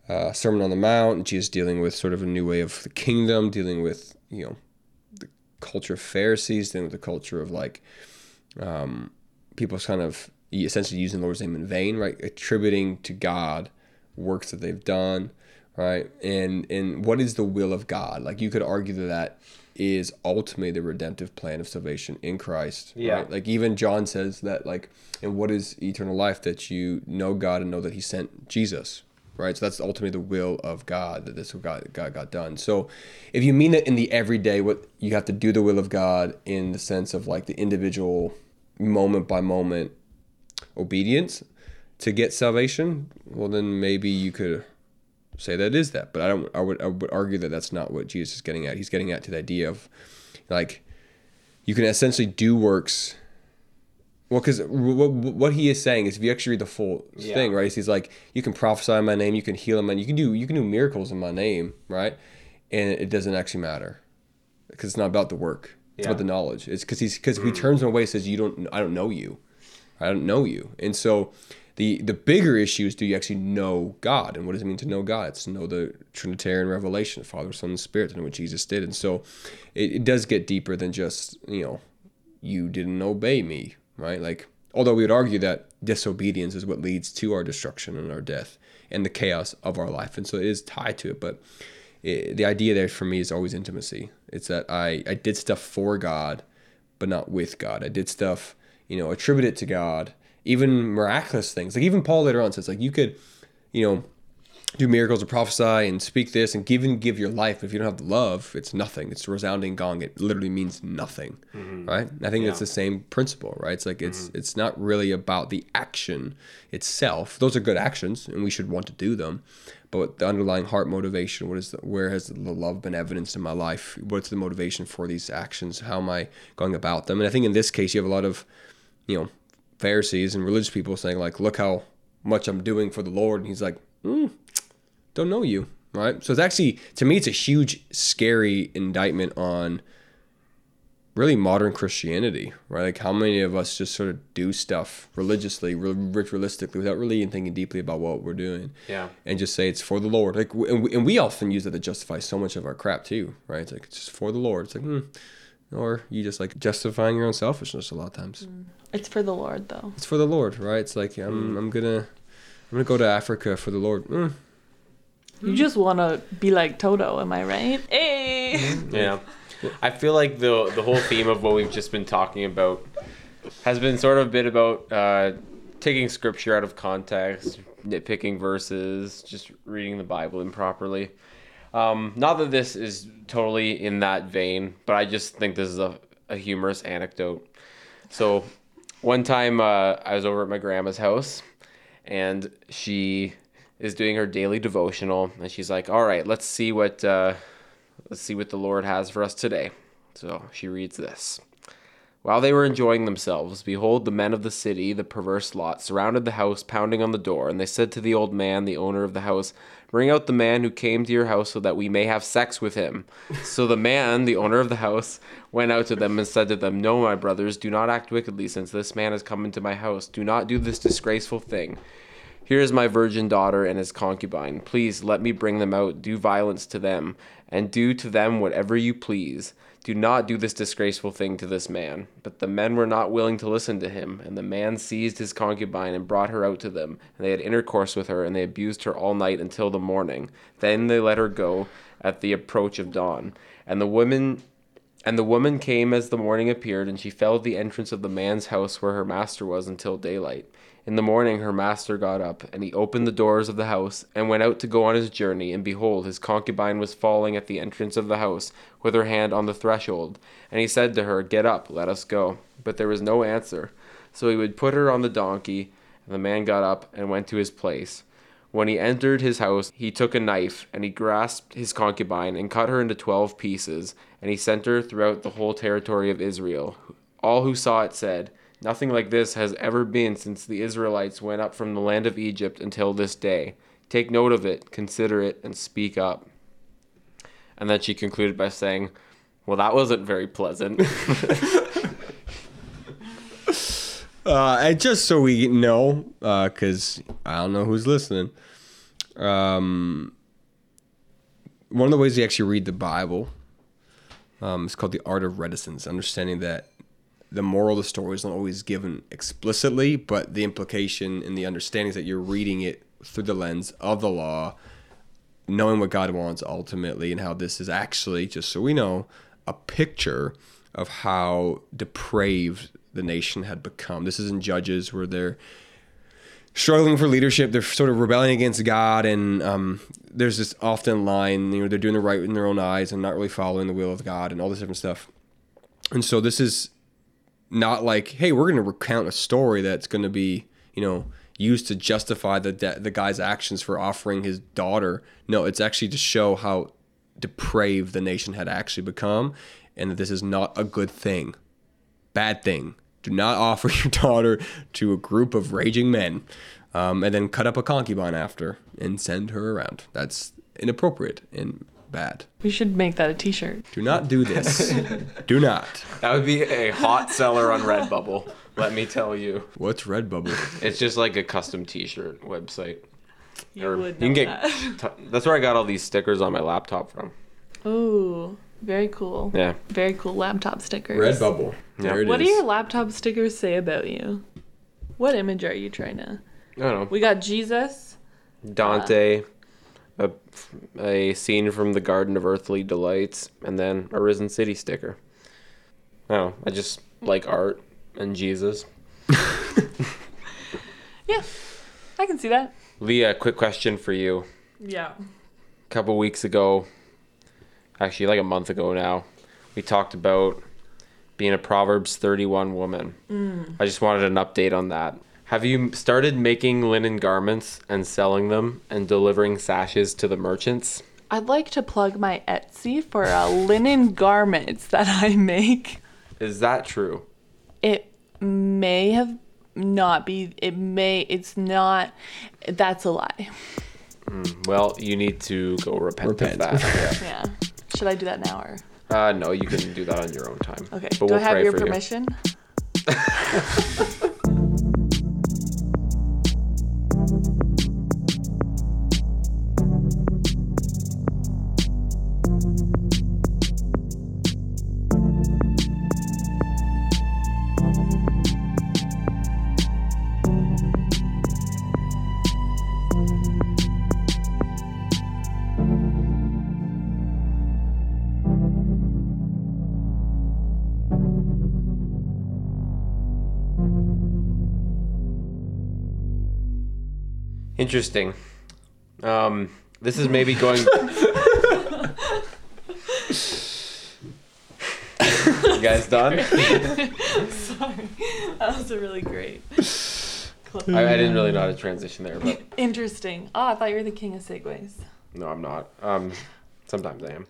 [0.08, 2.88] uh, Sermon on the Mount, Jesus dealing with sort of a new way of the
[2.90, 4.56] kingdom, dealing with you know
[5.20, 5.28] the
[5.60, 7.82] culture of Pharisees, dealing with the culture of like
[8.60, 9.10] um,
[9.58, 12.18] people's kind of essentially using the Lord's name in vain, right?
[12.22, 13.68] Attributing to God
[14.16, 15.30] works that they've done,
[15.76, 16.10] right?
[16.22, 18.22] And and what is the will of God?
[18.22, 19.38] Like you could argue that that
[19.74, 22.92] is ultimately the redemptive plan of salvation in Christ.
[22.96, 23.14] Yeah.
[23.14, 23.30] Right?
[23.30, 24.88] Like even John says that like
[25.22, 29.02] and what is eternal life that you know God and know that he sent Jesus.
[29.36, 29.56] Right.
[29.56, 32.56] So that's ultimately the will of God, that this God, God got done.
[32.56, 32.88] So
[33.32, 35.88] if you mean that in the everyday, what you have to do the will of
[35.88, 38.34] God in the sense of like the individual
[38.78, 39.92] moment by moment
[40.76, 41.42] obedience
[41.98, 44.64] to get salvation, well then maybe you could
[45.36, 46.12] say that is that.
[46.12, 46.48] But I don't.
[46.54, 46.82] I would.
[46.82, 48.76] I would argue that that's not what Jesus is getting at.
[48.76, 49.88] He's getting at to the idea of,
[50.48, 50.84] like,
[51.64, 53.14] you can essentially do works.
[54.30, 57.32] Well, because what, what he is saying is, if you actually read the full Yeah.
[57.32, 57.72] thing, right?
[57.72, 60.16] He's like, you can prophesy in my name, you can heal in my, you can
[60.16, 62.14] do, you can do miracles in my name, right?
[62.70, 64.02] And it doesn't actually matter,
[64.68, 65.77] because it's not about the work.
[65.98, 66.12] It's Yeah.
[66.12, 66.68] about the knowledge.
[66.68, 69.10] It's because he's because he turns them away, and says, you don't, I don't know
[69.10, 69.38] you,
[70.00, 71.32] I don't know you, and so
[71.76, 74.76] the the bigger issue is do you actually know God and what does it mean
[74.78, 75.28] to know God?
[75.30, 78.82] It's to know the Trinitarian revelation, Father, Son, and Spirit, and what Jesus did.
[78.82, 79.22] And so
[79.74, 81.80] it, it does get deeper than just, you know,
[82.40, 84.20] you didn't obey me, right?
[84.20, 88.20] Like although we would argue that disobedience is what leads to our destruction and our
[88.20, 88.58] death
[88.90, 90.16] and the chaos of our life.
[90.16, 91.40] And so it is tied to it, but
[92.02, 94.10] it, the idea there for me is always intimacy.
[94.28, 96.42] It's that I, I did stuff for God,
[96.98, 97.84] but not with God.
[97.84, 98.54] I did stuff,
[98.86, 100.12] you know, attribute it to God,
[100.44, 101.74] even miraculous things.
[101.74, 103.16] Like even Paul later on says, like you could,
[103.72, 104.04] you know,
[104.76, 107.64] do miracles or prophesy and speak this and give and give your life.
[107.64, 109.10] If you don't have the love, it's nothing.
[109.10, 110.02] It's a resounding gong.
[110.02, 111.38] It literally means nothing,
[111.86, 112.08] right?
[112.22, 113.72] I think it's the same principle, right?
[113.72, 116.34] It's like it's it's not really about the action
[116.70, 117.38] itself.
[117.38, 119.42] Those are good actions, and we should want to do them.
[119.90, 123.40] But the underlying heart motivation, what is the, where has the love been evidenced in
[123.40, 123.96] my life?
[124.02, 125.80] What's the motivation for these actions?
[125.80, 127.20] How am I going about them?
[127.20, 128.44] And I think in this case, you have a lot of,
[129.06, 129.28] you know,
[129.78, 131.84] Pharisees and religious people saying like, look how
[132.22, 133.40] much I'm doing for the Lord.
[133.40, 134.30] And he's like, mm,
[135.18, 136.22] don't know you, right?
[136.22, 139.82] So it's actually to me, it's a huge, scary indictment on
[141.14, 142.84] really modern Christianity, right?
[142.84, 147.32] Like how many of us just sort of do stuff religiously, ritualistically, without really even
[147.32, 148.70] thinking deeply about what we're doing.
[148.86, 149.08] Yeah.
[149.26, 150.36] And just say it's for the Lord.
[150.36, 153.02] Like, and we, and we often use that to justify so much of our crap
[153.02, 153.62] too, right?
[153.62, 154.66] It's like it's just for the Lord.
[154.66, 155.00] It's like, hmm.
[155.70, 158.46] Or you just like justifying your own selfishness a lot of times.
[158.92, 159.92] It's for the Lord, though.
[159.96, 160.78] It's for the Lord, right?
[160.78, 162.06] It's like I'm, I'm gonna, I'm
[162.70, 164.04] gonna go to Africa for the Lord.
[164.04, 164.32] Mm.
[165.40, 167.80] You just want to be like Toto, am I right?
[167.88, 168.74] Hey!
[168.90, 169.20] Yeah.
[169.82, 172.86] I feel like the the whole theme of what we've just been talking about
[173.64, 175.32] has been sort of a bit about uh,
[175.80, 181.10] taking scripture out of context, nitpicking verses, just reading the Bible improperly.
[181.74, 185.78] Um, not that this is totally in that vein, but I just think this is
[185.78, 187.46] a, a humorous anecdote.
[188.10, 188.44] So,
[189.02, 191.42] one time uh, I was over at my grandma's house,
[192.06, 193.34] and she
[193.78, 197.34] is doing her daily devotional, and she's like, "All right, let's see what." Uh,
[198.08, 199.70] Let's see what the Lord has for us today.
[200.14, 201.40] So she reads this.
[202.22, 206.24] While they were enjoying themselves, behold, the men of the city, the perverse lot, surrounded
[206.24, 207.48] the house, pounding on the door.
[207.48, 209.52] And they said to the old man, the owner of the house,
[209.90, 212.60] Bring out the man who came to your house so that we may have sex
[212.60, 213.06] with him.
[213.42, 215.20] So the man, the owner of the house,
[215.52, 218.48] went out to them and said to them, No, my brothers, do not act wickedly,
[218.48, 220.06] since this man has come into my house.
[220.06, 221.78] Do not do this disgraceful thing.
[222.48, 224.60] Here is my virgin daughter and his concubine.
[224.60, 227.14] Please let me bring them out, do violence to them,
[227.50, 229.52] and do to them whatever you please.
[229.84, 232.08] Do not do this disgraceful thing to this man.
[232.22, 235.34] But the men were not willing to listen to him, and the man seized his
[235.34, 236.98] concubine and brought her out to them.
[237.18, 240.30] And they had intercourse with her, and they abused her all night until the morning.
[240.60, 241.68] Then they let her go
[242.00, 243.34] at the approach of dawn.
[243.66, 244.42] And the women
[245.04, 248.00] and the woman came as the morning appeared, and she fell at the entrance of
[248.00, 250.46] the man's house where her master was until daylight.
[250.86, 254.06] In the morning her master got up, and he opened the doors of the house,
[254.14, 257.46] and went out to go on his journey, and behold, his concubine was falling at
[257.46, 258.52] the entrance of the house,
[258.82, 260.18] with her hand on the threshold.
[260.50, 262.38] And he said to her, Get up, let us go.
[262.64, 263.70] But there was no answer.
[264.12, 265.72] So he would put her on the donkey,
[266.06, 268.04] and the man got up and went to his place.
[268.50, 272.50] When he entered his house, he took a knife, and he grasped his concubine, and
[272.50, 276.76] cut her into twelve pieces, and he sent her throughout the whole territory of Israel.
[277.22, 278.30] All who saw it said,
[278.62, 282.18] Nothing like this has ever been since the Israelites went up from the land of
[282.18, 283.54] Egypt until this day.
[283.88, 286.28] Take note of it, consider it, and speak up.
[287.56, 288.90] And then she concluded by saying,
[289.46, 290.82] Well, that wasn't very pleasant.
[294.26, 298.28] Uh, just so we know, because I don't know who's listening,
[299.16, 300.12] um,
[301.70, 303.30] one of the ways you actually read the Bible
[304.42, 306.67] um, is called the art of reticence, understanding that
[307.30, 311.44] the moral of the story is not always given explicitly, but the implication and the
[311.44, 314.56] understanding is that you're reading it through the lens of the law,
[315.46, 319.06] knowing what God wants ultimately, and how this is actually, just so we know,
[319.46, 320.34] a picture
[320.74, 324.04] of how depraved the nation had become.
[324.04, 325.38] This is in Judges where they're
[326.54, 327.52] struggling for leadership.
[327.52, 331.78] They're sort of rebelling against God, and um, there's this often line, you know, they're
[331.78, 334.32] doing the right in their own eyes and not really following the will of God,
[334.32, 335.10] and all this different stuff.
[335.90, 336.70] And so this is
[337.50, 341.06] not like, hey, we're going to recount a story that's going to be, you know,
[341.38, 345.02] used to justify the de- the guy's actions for offering his daughter.
[345.26, 346.72] No, it's actually to show how
[347.18, 349.34] depraved the nation had actually become,
[349.76, 351.34] and that this is not a good thing,
[352.12, 352.74] bad thing.
[353.02, 354.40] Do not offer your daughter
[354.74, 356.22] to a group of raging men,
[356.74, 359.84] um, and then cut up a concubine after and send her around.
[359.92, 362.24] That's inappropriate and bad.
[362.42, 363.64] We should make that a t shirt.
[363.72, 364.72] Do not do this.
[365.26, 365.66] do not.
[366.00, 369.44] that would be a hot seller on Redbubble, let me tell you.
[369.56, 370.62] What's Redbubble?
[370.62, 372.78] It's just like a custom t shirt website.
[373.54, 374.78] You Or would you can get that.
[374.78, 377.12] t- that's where I got all these stickers on my laptop from.
[377.66, 379.30] Ooh, very cool.
[379.34, 379.54] Yeah.
[379.68, 381.18] Very cool laptop stickers.
[381.18, 381.54] Redbubble.
[381.78, 384.24] There it What do your laptop stickers say about you?
[384.96, 386.20] What image are you trying to?
[386.56, 386.88] I don't know.
[386.90, 387.96] We got Jesus.
[388.54, 389.24] Dante, a,
[390.78, 394.96] a scene from the Garden of Earthly Delights, and then a Risen City sticker.
[396.08, 396.34] I.
[396.46, 397.62] I just like art
[397.96, 398.64] and Jesus.
[401.08, 401.22] Yeah,
[401.98, 402.52] I can see that.
[402.80, 404.24] Leah, quick question for you.
[404.60, 404.92] Yeah.
[404.98, 406.66] A couple weeks ago,
[407.80, 409.04] actually like a month ago now,
[409.54, 410.42] we talked about
[411.16, 412.94] being a Proverbs 31 woman.
[413.10, 413.56] Mm.
[413.58, 414.98] I just wanted an update on that.
[415.28, 420.82] Have you started making linen garments and selling them and delivering sashes to the merchants?
[421.10, 425.80] I'd like to plug my Etsy for uh, linen garments that I make.
[426.18, 427.04] Is that true?
[427.62, 429.18] It may have
[429.54, 430.32] not be.
[430.38, 431.00] It may.
[431.02, 431.92] It's not.
[432.48, 433.28] That's a lie.
[434.46, 436.40] Well, you need to go repent, Repent.
[436.42, 436.98] of that.
[437.02, 437.24] Yeah.
[437.76, 438.56] Should I do that now or?
[438.90, 439.08] Yeah.
[439.08, 440.66] Uh, no, you can do that on your own time.
[440.72, 440.88] Okay.
[440.88, 442.06] But do we'll I have pray your permission?
[442.88, 444.07] you.
[477.68, 478.14] Interesting.
[479.02, 479.50] Um,
[479.82, 480.56] this is maybe going.
[485.44, 486.18] you guys done?
[487.28, 487.88] Sorry.
[488.38, 489.42] That was a really great.
[490.66, 493.28] I, I didn't really know how to transition there, but Interesting.
[493.34, 494.72] Oh, I thought you were the king of segues.
[495.12, 495.68] no, I'm not.
[495.82, 496.12] Um,
[496.68, 497.26] sometimes I am.